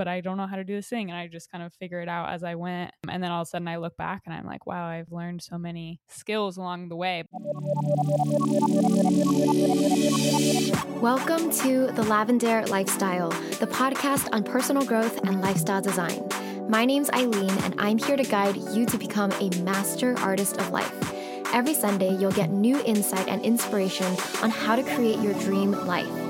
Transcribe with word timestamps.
but 0.00 0.08
I 0.08 0.22
don't 0.22 0.38
know 0.38 0.46
how 0.46 0.56
to 0.56 0.64
do 0.64 0.76
this 0.76 0.88
thing. 0.88 1.10
And 1.10 1.18
I 1.18 1.26
just 1.26 1.52
kind 1.52 1.62
of 1.62 1.74
figure 1.74 2.00
it 2.00 2.08
out 2.08 2.30
as 2.30 2.42
I 2.42 2.54
went. 2.54 2.90
And 3.06 3.22
then 3.22 3.30
all 3.30 3.42
of 3.42 3.48
a 3.48 3.50
sudden 3.50 3.68
I 3.68 3.76
look 3.76 3.98
back 3.98 4.22
and 4.24 4.34
I'm 4.34 4.46
like, 4.46 4.66
wow, 4.66 4.86
I've 4.88 5.12
learned 5.12 5.42
so 5.42 5.58
many 5.58 6.00
skills 6.08 6.56
along 6.56 6.88
the 6.88 6.96
way. 6.96 7.24
Welcome 11.02 11.50
to 11.50 11.88
The 11.88 12.02
Lavendaire 12.04 12.66
Lifestyle, 12.70 13.28
the 13.28 13.66
podcast 13.66 14.30
on 14.32 14.42
personal 14.42 14.86
growth 14.86 15.22
and 15.26 15.42
lifestyle 15.42 15.82
design. 15.82 16.26
My 16.66 16.86
name's 16.86 17.10
Eileen, 17.10 17.50
and 17.58 17.78
I'm 17.78 17.98
here 17.98 18.16
to 18.16 18.24
guide 18.24 18.56
you 18.72 18.86
to 18.86 18.96
become 18.96 19.32
a 19.32 19.50
master 19.60 20.18
artist 20.20 20.56
of 20.56 20.70
life. 20.70 21.12
Every 21.52 21.74
Sunday, 21.74 22.16
you'll 22.16 22.32
get 22.32 22.48
new 22.48 22.82
insight 22.86 23.28
and 23.28 23.42
inspiration 23.42 24.16
on 24.42 24.48
how 24.48 24.76
to 24.76 24.82
create 24.82 25.18
your 25.18 25.34
dream 25.34 25.72
life. 25.72 26.29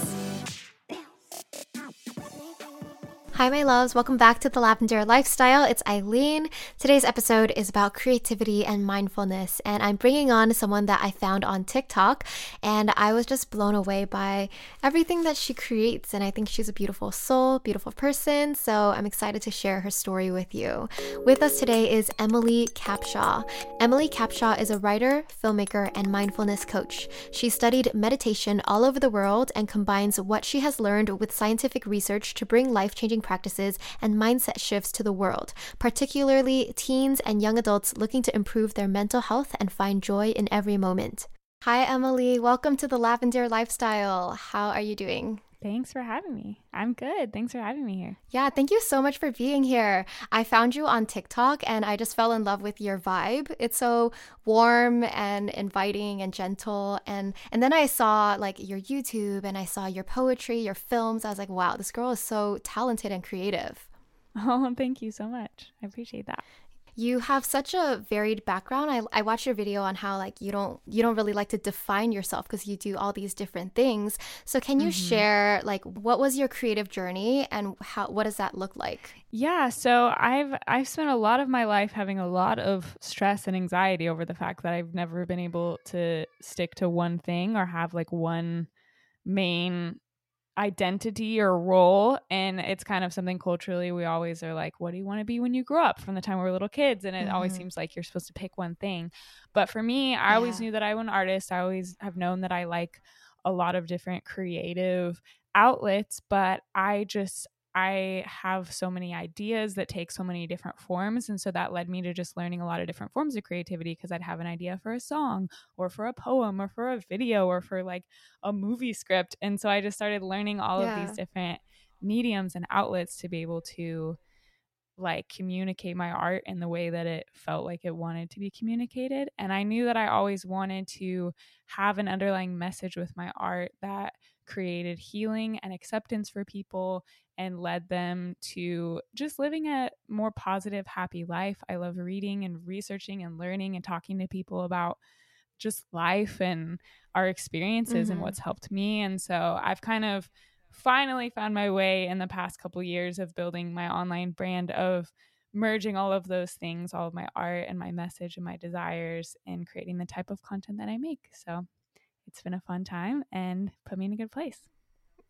Hi, 3.41 3.49
my 3.49 3.63
loves. 3.63 3.95
Welcome 3.95 4.17
back 4.17 4.37
to 4.41 4.49
the 4.49 4.59
Lavendaire 4.59 5.03
Lifestyle. 5.03 5.63
It's 5.63 5.81
Eileen. 5.87 6.47
Today's 6.77 7.03
episode 7.03 7.51
is 7.55 7.69
about 7.69 7.95
creativity 7.95 8.63
and 8.63 8.85
mindfulness, 8.85 9.59
and 9.65 9.81
I'm 9.81 9.95
bringing 9.95 10.29
on 10.29 10.53
someone 10.53 10.85
that 10.85 10.99
I 11.01 11.09
found 11.09 11.43
on 11.43 11.63
TikTok, 11.63 12.23
and 12.61 12.93
I 12.95 13.13
was 13.13 13.25
just 13.25 13.49
blown 13.49 13.73
away 13.73 14.05
by 14.05 14.47
everything 14.83 15.23
that 15.23 15.37
she 15.37 15.55
creates. 15.55 16.13
And 16.13 16.23
I 16.23 16.29
think 16.29 16.49
she's 16.49 16.69
a 16.69 16.73
beautiful 16.73 17.11
soul, 17.11 17.57
beautiful 17.57 17.91
person. 17.91 18.53
So 18.53 18.93
I'm 18.95 19.07
excited 19.07 19.41
to 19.41 19.49
share 19.49 19.79
her 19.79 19.89
story 19.89 20.29
with 20.29 20.53
you. 20.53 20.87
With 21.25 21.41
us 21.41 21.57
today 21.59 21.91
is 21.91 22.11
Emily 22.19 22.67
Capshaw. 22.75 23.49
Emily 23.79 24.07
Capshaw 24.07 24.61
is 24.61 24.69
a 24.69 24.77
writer, 24.77 25.23
filmmaker, 25.43 25.89
and 25.95 26.11
mindfulness 26.11 26.63
coach. 26.63 27.09
She 27.31 27.49
studied 27.49 27.91
meditation 27.95 28.61
all 28.65 28.85
over 28.85 28.99
the 28.99 29.09
world 29.09 29.51
and 29.55 29.67
combines 29.67 30.21
what 30.21 30.45
she 30.45 30.59
has 30.59 30.79
learned 30.79 31.19
with 31.19 31.31
scientific 31.31 31.87
research 31.87 32.35
to 32.35 32.45
bring 32.45 32.71
life 32.71 32.93
changing 32.93 33.21
practices 33.31 33.79
and 34.01 34.15
mindset 34.15 34.59
shifts 34.59 34.91
to 34.91 35.03
the 35.03 35.13
world, 35.13 35.53
particularly 35.79 36.73
teens 36.75 37.21
and 37.21 37.41
young 37.41 37.57
adults 37.57 37.95
looking 37.95 38.21
to 38.21 38.35
improve 38.35 38.73
their 38.73 38.89
mental 38.89 39.21
health 39.21 39.55
and 39.57 39.71
find 39.71 40.03
joy 40.03 40.31
in 40.31 40.49
every 40.51 40.75
moment. 40.75 41.29
Hi, 41.63 41.85
Emily. 41.85 42.39
Welcome 42.39 42.75
to 42.75 42.89
the 42.89 42.99
Lavendaire 42.99 43.49
Lifestyle. 43.49 44.31
How 44.31 44.71
are 44.71 44.81
you 44.81 44.97
doing? 44.97 45.39
Thanks 45.61 45.93
for 45.93 46.01
having 46.01 46.33
me. 46.33 46.59
I'm 46.73 46.93
good. 46.93 47.31
Thanks 47.31 47.51
for 47.51 47.59
having 47.59 47.85
me 47.85 47.95
here. 47.95 48.17
Yeah, 48.31 48.49
thank 48.49 48.71
you 48.71 48.81
so 48.81 48.99
much 48.99 49.19
for 49.19 49.31
being 49.31 49.63
here. 49.63 50.05
I 50.31 50.43
found 50.43 50.75
you 50.75 50.87
on 50.87 51.05
TikTok 51.05 51.63
and 51.67 51.85
I 51.85 51.97
just 51.97 52.15
fell 52.15 52.31
in 52.31 52.43
love 52.43 52.63
with 52.63 52.81
your 52.81 52.97
vibe. 52.97 53.53
It's 53.59 53.77
so 53.77 54.11
warm 54.43 55.03
and 55.03 55.51
inviting 55.51 56.23
and 56.23 56.33
gentle 56.33 56.99
and 57.05 57.35
and 57.51 57.61
then 57.61 57.73
I 57.73 57.85
saw 57.85 58.35
like 58.39 58.55
your 58.57 58.79
YouTube 58.79 59.43
and 59.43 59.55
I 59.55 59.65
saw 59.65 59.85
your 59.85 60.03
poetry, 60.03 60.59
your 60.59 60.73
films. 60.73 61.25
I 61.25 61.29
was 61.29 61.37
like, 61.37 61.49
"Wow, 61.49 61.77
this 61.77 61.91
girl 61.91 62.09
is 62.09 62.19
so 62.19 62.57
talented 62.63 63.11
and 63.11 63.23
creative." 63.23 63.87
Oh, 64.33 64.73
thank 64.77 65.01
you 65.01 65.11
so 65.11 65.27
much. 65.27 65.73
I 65.83 65.87
appreciate 65.87 66.25
that 66.27 66.45
you 66.95 67.19
have 67.19 67.45
such 67.45 67.73
a 67.73 68.03
varied 68.09 68.43
background. 68.45 68.91
I, 68.91 69.01
I 69.11 69.21
watched 69.21 69.45
your 69.45 69.55
video 69.55 69.81
on 69.81 69.95
how 69.95 70.17
like 70.17 70.41
you 70.41 70.51
don't 70.51 70.79
you 70.85 71.01
don't 71.01 71.15
really 71.15 71.33
like 71.33 71.49
to 71.49 71.57
define 71.57 72.11
yourself 72.11 72.47
because 72.47 72.67
you 72.67 72.75
do 72.75 72.97
all 72.97 73.13
these 73.13 73.33
different 73.33 73.75
things. 73.75 74.17
So 74.45 74.59
can 74.59 74.79
you 74.79 74.89
mm-hmm. 74.89 75.09
share 75.09 75.61
like 75.63 75.83
what 75.85 76.19
was 76.19 76.37
your 76.37 76.47
creative 76.47 76.89
journey 76.89 77.47
and 77.49 77.75
how 77.81 78.07
what 78.07 78.23
does 78.23 78.37
that 78.37 78.57
look 78.57 78.75
like? 78.75 79.13
Yeah, 79.31 79.69
so 79.69 80.13
I've 80.17 80.53
I've 80.67 80.87
spent 80.87 81.09
a 81.09 81.15
lot 81.15 81.39
of 81.39 81.47
my 81.47 81.63
life 81.63 81.93
having 81.93 82.19
a 82.19 82.27
lot 82.27 82.59
of 82.59 82.97
stress 82.99 83.47
and 83.47 83.55
anxiety 83.55 84.09
over 84.09 84.25
the 84.25 84.35
fact 84.35 84.63
that 84.63 84.73
I've 84.73 84.93
never 84.93 85.25
been 85.25 85.39
able 85.39 85.79
to 85.85 86.25
stick 86.41 86.75
to 86.75 86.89
one 86.89 87.19
thing 87.19 87.55
or 87.55 87.65
have 87.65 87.93
like 87.93 88.11
one 88.11 88.67
main 89.25 89.99
identity 90.61 91.41
or 91.41 91.57
role 91.57 92.19
and 92.29 92.59
it's 92.59 92.83
kind 92.83 93.03
of 93.03 93.11
something 93.11 93.39
culturally 93.39 93.91
we 93.91 94.05
always 94.05 94.43
are 94.43 94.53
like 94.53 94.79
what 94.79 94.91
do 94.91 94.97
you 94.97 95.03
want 95.03 95.19
to 95.19 95.25
be 95.25 95.39
when 95.39 95.55
you 95.55 95.63
grow 95.63 95.83
up 95.83 95.99
from 95.99 96.13
the 96.13 96.21
time 96.21 96.37
we 96.37 96.43
are 96.43 96.51
little 96.51 96.69
kids 96.69 97.03
and 97.03 97.15
it 97.15 97.25
mm-hmm. 97.25 97.33
always 97.33 97.51
seems 97.51 97.75
like 97.75 97.95
you're 97.95 98.03
supposed 98.03 98.27
to 98.27 98.33
pick 98.33 98.59
one 98.59 98.75
thing 98.75 99.11
but 99.53 99.69
for 99.69 99.81
me 99.81 100.13
i 100.13 100.29
yeah. 100.29 100.35
always 100.35 100.59
knew 100.59 100.69
that 100.69 100.83
i 100.83 100.93
was 100.93 101.01
an 101.01 101.09
artist 101.09 101.51
i 101.51 101.59
always 101.61 101.97
have 101.99 102.15
known 102.15 102.41
that 102.41 102.51
i 102.51 102.65
like 102.65 103.01
a 103.43 103.51
lot 103.51 103.73
of 103.73 103.87
different 103.87 104.23
creative 104.23 105.19
outlets 105.55 106.21
but 106.29 106.61
i 106.75 107.05
just 107.05 107.47
I 107.73 108.25
have 108.27 108.71
so 108.71 108.91
many 108.91 109.13
ideas 109.13 109.75
that 109.75 109.87
take 109.87 110.11
so 110.11 110.23
many 110.23 110.45
different 110.45 110.77
forms. 110.79 111.29
And 111.29 111.39
so 111.39 111.51
that 111.51 111.71
led 111.71 111.87
me 111.87 112.01
to 112.01 112.13
just 112.13 112.35
learning 112.35 112.59
a 112.59 112.65
lot 112.65 112.81
of 112.81 112.87
different 112.87 113.13
forms 113.13 113.35
of 113.35 113.43
creativity 113.43 113.93
because 113.93 114.11
I'd 114.11 114.21
have 114.21 114.39
an 114.41 114.47
idea 114.47 114.79
for 114.83 114.93
a 114.93 114.99
song 114.99 115.49
or 115.77 115.89
for 115.89 116.07
a 116.07 116.13
poem 116.13 116.61
or 116.61 116.67
for 116.67 116.91
a 116.91 117.01
video 117.09 117.47
or 117.47 117.61
for 117.61 117.83
like 117.83 118.03
a 118.43 118.51
movie 118.51 118.93
script. 118.93 119.37
And 119.41 119.59
so 119.59 119.69
I 119.69 119.79
just 119.79 119.97
started 119.97 120.21
learning 120.21 120.59
all 120.59 120.81
yeah. 120.81 121.01
of 121.01 121.07
these 121.07 121.15
different 121.15 121.59
mediums 122.01 122.55
and 122.55 122.65
outlets 122.69 123.17
to 123.17 123.29
be 123.29 123.41
able 123.41 123.61
to 123.61 124.17
like 124.97 125.27
communicate 125.29 125.95
my 125.95 126.11
art 126.11 126.43
in 126.45 126.59
the 126.59 126.67
way 126.67 126.89
that 126.89 127.07
it 127.07 127.25
felt 127.33 127.65
like 127.65 127.81
it 127.83 127.95
wanted 127.95 128.29
to 128.31 128.39
be 128.39 128.51
communicated. 128.51 129.29
And 129.37 129.51
I 129.51 129.63
knew 129.63 129.85
that 129.85 129.97
I 129.97 130.07
always 130.07 130.45
wanted 130.45 130.87
to 130.99 131.31
have 131.67 131.97
an 131.97 132.07
underlying 132.07 132.57
message 132.57 132.97
with 132.97 133.15
my 133.15 133.31
art 133.37 133.71
that 133.81 134.13
created 134.51 134.99
healing 134.99 135.59
and 135.59 135.73
acceptance 135.73 136.29
for 136.29 136.43
people 136.43 137.05
and 137.37 137.59
led 137.59 137.87
them 137.87 138.35
to 138.41 139.01
just 139.15 139.39
living 139.39 139.67
a 139.67 139.89
more 140.09 140.31
positive, 140.31 140.85
happy 140.85 141.23
life. 141.23 141.57
I 141.69 141.77
love 141.77 141.97
reading 141.97 142.43
and 142.43 142.67
researching 142.67 143.23
and 143.23 143.37
learning 143.37 143.75
and 143.75 143.83
talking 143.83 144.19
to 144.19 144.27
people 144.27 144.61
about 144.61 144.97
just 145.57 145.85
life 145.93 146.41
and 146.41 146.79
our 147.15 147.27
experiences 147.27 148.07
mm-hmm. 148.07 148.13
and 148.13 148.21
what's 148.21 148.39
helped 148.39 148.69
me. 148.71 149.01
And 149.01 149.21
so 149.21 149.59
I've 149.61 149.81
kind 149.81 150.03
of 150.03 150.29
finally 150.71 151.29
found 151.29 151.53
my 151.53 151.69
way 151.69 152.07
in 152.07 152.17
the 152.17 152.27
past 152.27 152.59
couple 152.59 152.83
years 152.83 153.19
of 153.19 153.35
building 153.35 153.73
my 153.73 153.89
online 153.89 154.31
brand 154.31 154.71
of 154.71 155.11
merging 155.53 155.97
all 155.97 156.11
of 156.11 156.27
those 156.27 156.51
things, 156.51 156.93
all 156.93 157.07
of 157.07 157.13
my 157.13 157.27
art 157.35 157.65
and 157.67 157.77
my 157.77 157.91
message 157.91 158.37
and 158.37 158.45
my 158.45 158.57
desires 158.57 159.35
and 159.45 159.67
creating 159.67 159.97
the 159.97 160.05
type 160.05 160.29
of 160.29 160.41
content 160.41 160.77
that 160.77 160.89
I 160.89 160.97
make. 160.97 161.29
So 161.33 161.65
it's 162.27 162.41
been 162.41 162.53
a 162.53 162.61
fun 162.61 162.83
time 162.83 163.23
and 163.31 163.71
put 163.85 163.97
me 163.97 164.05
in 164.05 164.13
a 164.13 164.17
good 164.17 164.31
place. 164.31 164.59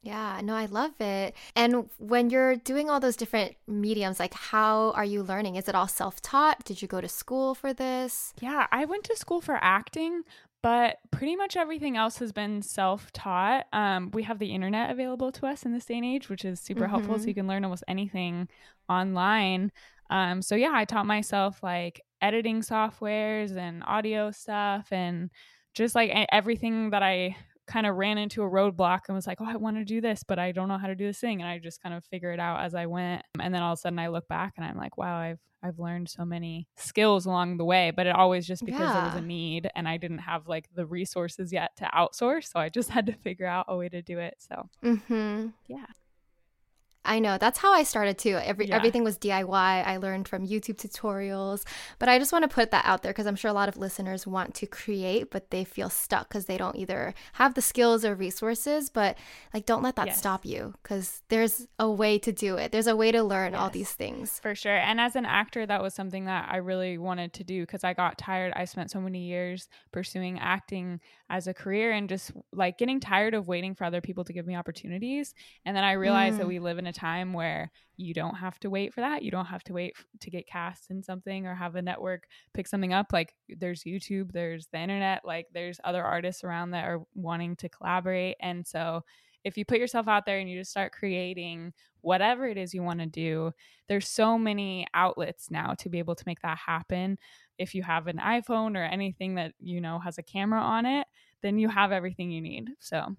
Yeah, 0.03 0.41
no, 0.43 0.55
I 0.55 0.65
love 0.65 0.99
it. 0.99 1.35
And 1.55 1.87
when 1.99 2.31
you're 2.31 2.55
doing 2.55 2.89
all 2.89 2.99
those 2.99 3.15
different 3.15 3.55
mediums, 3.67 4.19
like 4.19 4.33
how 4.33 4.91
are 4.91 5.05
you 5.05 5.21
learning? 5.21 5.57
Is 5.57 5.67
it 5.67 5.75
all 5.75 5.87
self 5.87 6.21
taught? 6.21 6.63
Did 6.65 6.81
you 6.81 6.87
go 6.87 7.01
to 7.01 7.07
school 7.07 7.53
for 7.53 7.71
this? 7.71 8.33
Yeah, 8.41 8.65
I 8.71 8.85
went 8.85 9.03
to 9.05 9.15
school 9.15 9.41
for 9.41 9.59
acting, 9.61 10.23
but 10.63 10.97
pretty 11.11 11.35
much 11.35 11.55
everything 11.55 11.97
else 11.97 12.17
has 12.17 12.31
been 12.31 12.63
self 12.63 13.11
taught. 13.13 13.67
Um, 13.73 14.09
we 14.11 14.23
have 14.23 14.39
the 14.39 14.53
internet 14.53 14.89
available 14.89 15.31
to 15.33 15.45
us 15.45 15.65
in 15.65 15.71
this 15.71 15.85
day 15.85 15.97
and 15.97 16.05
age, 16.05 16.29
which 16.29 16.45
is 16.45 16.59
super 16.59 16.81
mm-hmm. 16.81 16.89
helpful. 16.89 17.19
So 17.19 17.27
you 17.27 17.35
can 17.35 17.47
learn 17.47 17.63
almost 17.63 17.83
anything 17.87 18.47
online. 18.89 19.71
Um, 20.09 20.41
so 20.41 20.55
yeah, 20.55 20.71
I 20.73 20.85
taught 20.85 21.05
myself 21.05 21.61
like 21.61 22.01
editing 22.21 22.61
softwares 22.61 23.55
and 23.55 23.83
audio 23.85 24.31
stuff 24.31 24.87
and 24.91 25.29
just 25.73 25.95
like 25.95 26.11
everything 26.31 26.91
that 26.91 27.03
I 27.03 27.35
kind 27.67 27.85
of 27.85 27.95
ran 27.95 28.17
into 28.17 28.43
a 28.43 28.49
roadblock 28.49 29.01
and 29.07 29.15
was 29.15 29.27
like, 29.27 29.39
oh, 29.39 29.47
I 29.47 29.55
want 29.55 29.77
to 29.77 29.85
do 29.85 30.01
this, 30.01 30.23
but 30.27 30.39
I 30.39 30.51
don't 30.51 30.67
know 30.67 30.77
how 30.77 30.87
to 30.87 30.95
do 30.95 31.05
this 31.05 31.19
thing. 31.19 31.41
And 31.41 31.49
I 31.49 31.57
just 31.59 31.81
kind 31.81 31.95
of 31.95 32.03
figure 32.05 32.31
it 32.31 32.39
out 32.39 32.61
as 32.61 32.75
I 32.75 32.85
went. 32.85 33.23
And 33.39 33.53
then 33.53 33.61
all 33.61 33.73
of 33.73 33.79
a 33.79 33.81
sudden 33.81 33.99
I 33.99 34.07
look 34.07 34.27
back 34.27 34.53
and 34.57 34.65
I'm 34.65 34.77
like, 34.77 34.97
wow, 34.97 35.17
I've 35.17 35.39
I've 35.63 35.77
learned 35.77 36.09
so 36.09 36.25
many 36.25 36.67
skills 36.75 37.27
along 37.27 37.57
the 37.57 37.65
way, 37.65 37.91
but 37.95 38.07
it 38.07 38.15
always 38.15 38.47
just 38.47 38.65
because 38.65 38.81
yeah. 38.81 38.93
there 38.93 39.03
was 39.03 39.15
a 39.15 39.21
need 39.21 39.69
and 39.75 39.87
I 39.87 39.97
didn't 39.97 40.19
have 40.19 40.47
like 40.47 40.67
the 40.73 40.87
resources 40.87 41.53
yet 41.53 41.75
to 41.77 41.89
outsource. 41.95 42.51
So 42.51 42.59
I 42.59 42.69
just 42.69 42.89
had 42.95 43.05
to 43.05 43.13
figure 43.13 43.45
out 43.45 43.65
a 43.67 43.77
way 43.77 43.87
to 43.89 44.01
do 44.01 44.17
it. 44.17 44.35
So, 44.39 44.67
mm-hmm. 44.83 45.49
yeah. 45.67 45.85
I 47.03 47.19
know 47.19 47.37
that's 47.37 47.57
how 47.57 47.73
I 47.73 47.83
started 47.83 48.17
too. 48.19 48.35
Every 48.35 48.67
yeah. 48.67 48.75
everything 48.75 49.03
was 49.03 49.17
DIY. 49.17 49.51
I 49.51 49.97
learned 49.97 50.27
from 50.27 50.45
YouTube 50.45 50.77
tutorials, 50.77 51.63
but 51.97 52.09
I 52.09 52.19
just 52.19 52.31
want 52.31 52.43
to 52.43 52.47
put 52.47 52.71
that 52.71 52.85
out 52.85 53.01
there 53.01 53.11
because 53.11 53.25
I'm 53.25 53.35
sure 53.35 53.49
a 53.49 53.55
lot 53.55 53.69
of 53.69 53.77
listeners 53.77 54.27
want 54.27 54.53
to 54.55 54.67
create, 54.67 55.31
but 55.31 55.49
they 55.49 55.63
feel 55.63 55.89
stuck 55.89 56.29
because 56.29 56.45
they 56.45 56.57
don't 56.57 56.75
either 56.75 57.15
have 57.33 57.55
the 57.55 57.61
skills 57.61 58.05
or 58.05 58.13
resources. 58.13 58.89
But 58.89 59.17
like, 59.51 59.65
don't 59.65 59.81
let 59.81 59.95
that 59.95 60.07
yes. 60.07 60.19
stop 60.19 60.45
you 60.45 60.75
because 60.83 61.23
there's 61.29 61.67
a 61.79 61.89
way 61.89 62.19
to 62.19 62.31
do 62.31 62.57
it. 62.57 62.71
There's 62.71 62.87
a 62.87 62.95
way 62.95 63.11
to 63.11 63.23
learn 63.23 63.53
yes. 63.53 63.61
all 63.61 63.69
these 63.71 63.91
things 63.91 64.39
for 64.39 64.53
sure. 64.53 64.77
And 64.77 65.01
as 65.01 65.15
an 65.15 65.25
actor, 65.25 65.65
that 65.65 65.81
was 65.81 65.95
something 65.95 66.25
that 66.25 66.49
I 66.51 66.57
really 66.57 66.99
wanted 66.99 67.33
to 67.33 67.43
do 67.43 67.63
because 67.63 67.83
I 67.83 67.93
got 67.93 68.19
tired. 68.19 68.53
I 68.55 68.65
spent 68.65 68.91
so 68.91 69.01
many 69.01 69.25
years 69.25 69.69
pursuing 69.91 70.37
acting 70.37 70.99
as 71.31 71.47
a 71.47 71.53
career 71.53 71.93
and 71.93 72.09
just 72.09 72.31
like 72.53 72.77
getting 72.77 72.99
tired 72.99 73.33
of 73.33 73.47
waiting 73.47 73.73
for 73.73 73.85
other 73.85 74.01
people 74.01 74.23
to 74.25 74.33
give 74.33 74.45
me 74.45 74.55
opportunities. 74.55 75.33
And 75.65 75.75
then 75.75 75.83
I 75.83 75.93
realized 75.93 76.35
mm. 76.35 76.39
that 76.39 76.47
we 76.47 76.59
live 76.59 76.77
in 76.77 76.87
a 76.87 76.90
time 76.91 77.33
where 77.33 77.71
you 77.97 78.13
don't 78.13 78.35
have 78.35 78.59
to 78.59 78.69
wait 78.69 78.93
for 78.93 79.01
that. 79.01 79.23
You 79.23 79.31
don't 79.31 79.45
have 79.45 79.63
to 79.65 79.73
wait 79.73 79.93
to 80.19 80.29
get 80.29 80.47
cast 80.47 80.89
in 80.89 81.03
something 81.03 81.45
or 81.45 81.55
have 81.55 81.75
a 81.75 81.81
network 81.81 82.27
pick 82.53 82.67
something 82.67 82.93
up. 82.93 83.07
Like 83.13 83.33
there's 83.49 83.83
YouTube, 83.83 84.31
there's 84.31 84.67
the 84.67 84.79
internet, 84.79 85.23
like 85.23 85.47
there's 85.53 85.79
other 85.83 86.03
artists 86.03 86.43
around 86.43 86.71
that 86.71 86.85
are 86.85 87.01
wanting 87.13 87.55
to 87.57 87.69
collaborate. 87.69 88.37
And 88.39 88.65
so 88.65 89.03
if 89.43 89.57
you 89.57 89.65
put 89.65 89.79
yourself 89.79 90.07
out 90.07 90.25
there 90.25 90.39
and 90.39 90.49
you 90.49 90.59
just 90.59 90.71
start 90.71 90.91
creating 90.91 91.73
whatever 92.01 92.47
it 92.47 92.57
is 92.57 92.73
you 92.73 92.83
want 92.83 92.99
to 92.99 93.05
do, 93.05 93.51
there's 93.87 94.07
so 94.07 94.37
many 94.37 94.87
outlets 94.93 95.49
now 95.51 95.73
to 95.79 95.89
be 95.89 95.99
able 95.99 96.15
to 96.15 96.23
make 96.25 96.41
that 96.41 96.57
happen. 96.57 97.17
If 97.57 97.75
you 97.75 97.83
have 97.83 98.07
an 98.07 98.17
iPhone 98.17 98.77
or 98.77 98.83
anything 98.83 99.35
that 99.35 99.53
you 99.59 99.81
know 99.81 99.99
has 99.99 100.17
a 100.17 100.23
camera 100.23 100.61
on 100.61 100.85
it, 100.85 101.07
then 101.41 101.57
you 101.57 101.69
have 101.69 101.91
everything 101.91 102.31
you 102.31 102.41
need. 102.41 102.69
So 102.79 103.15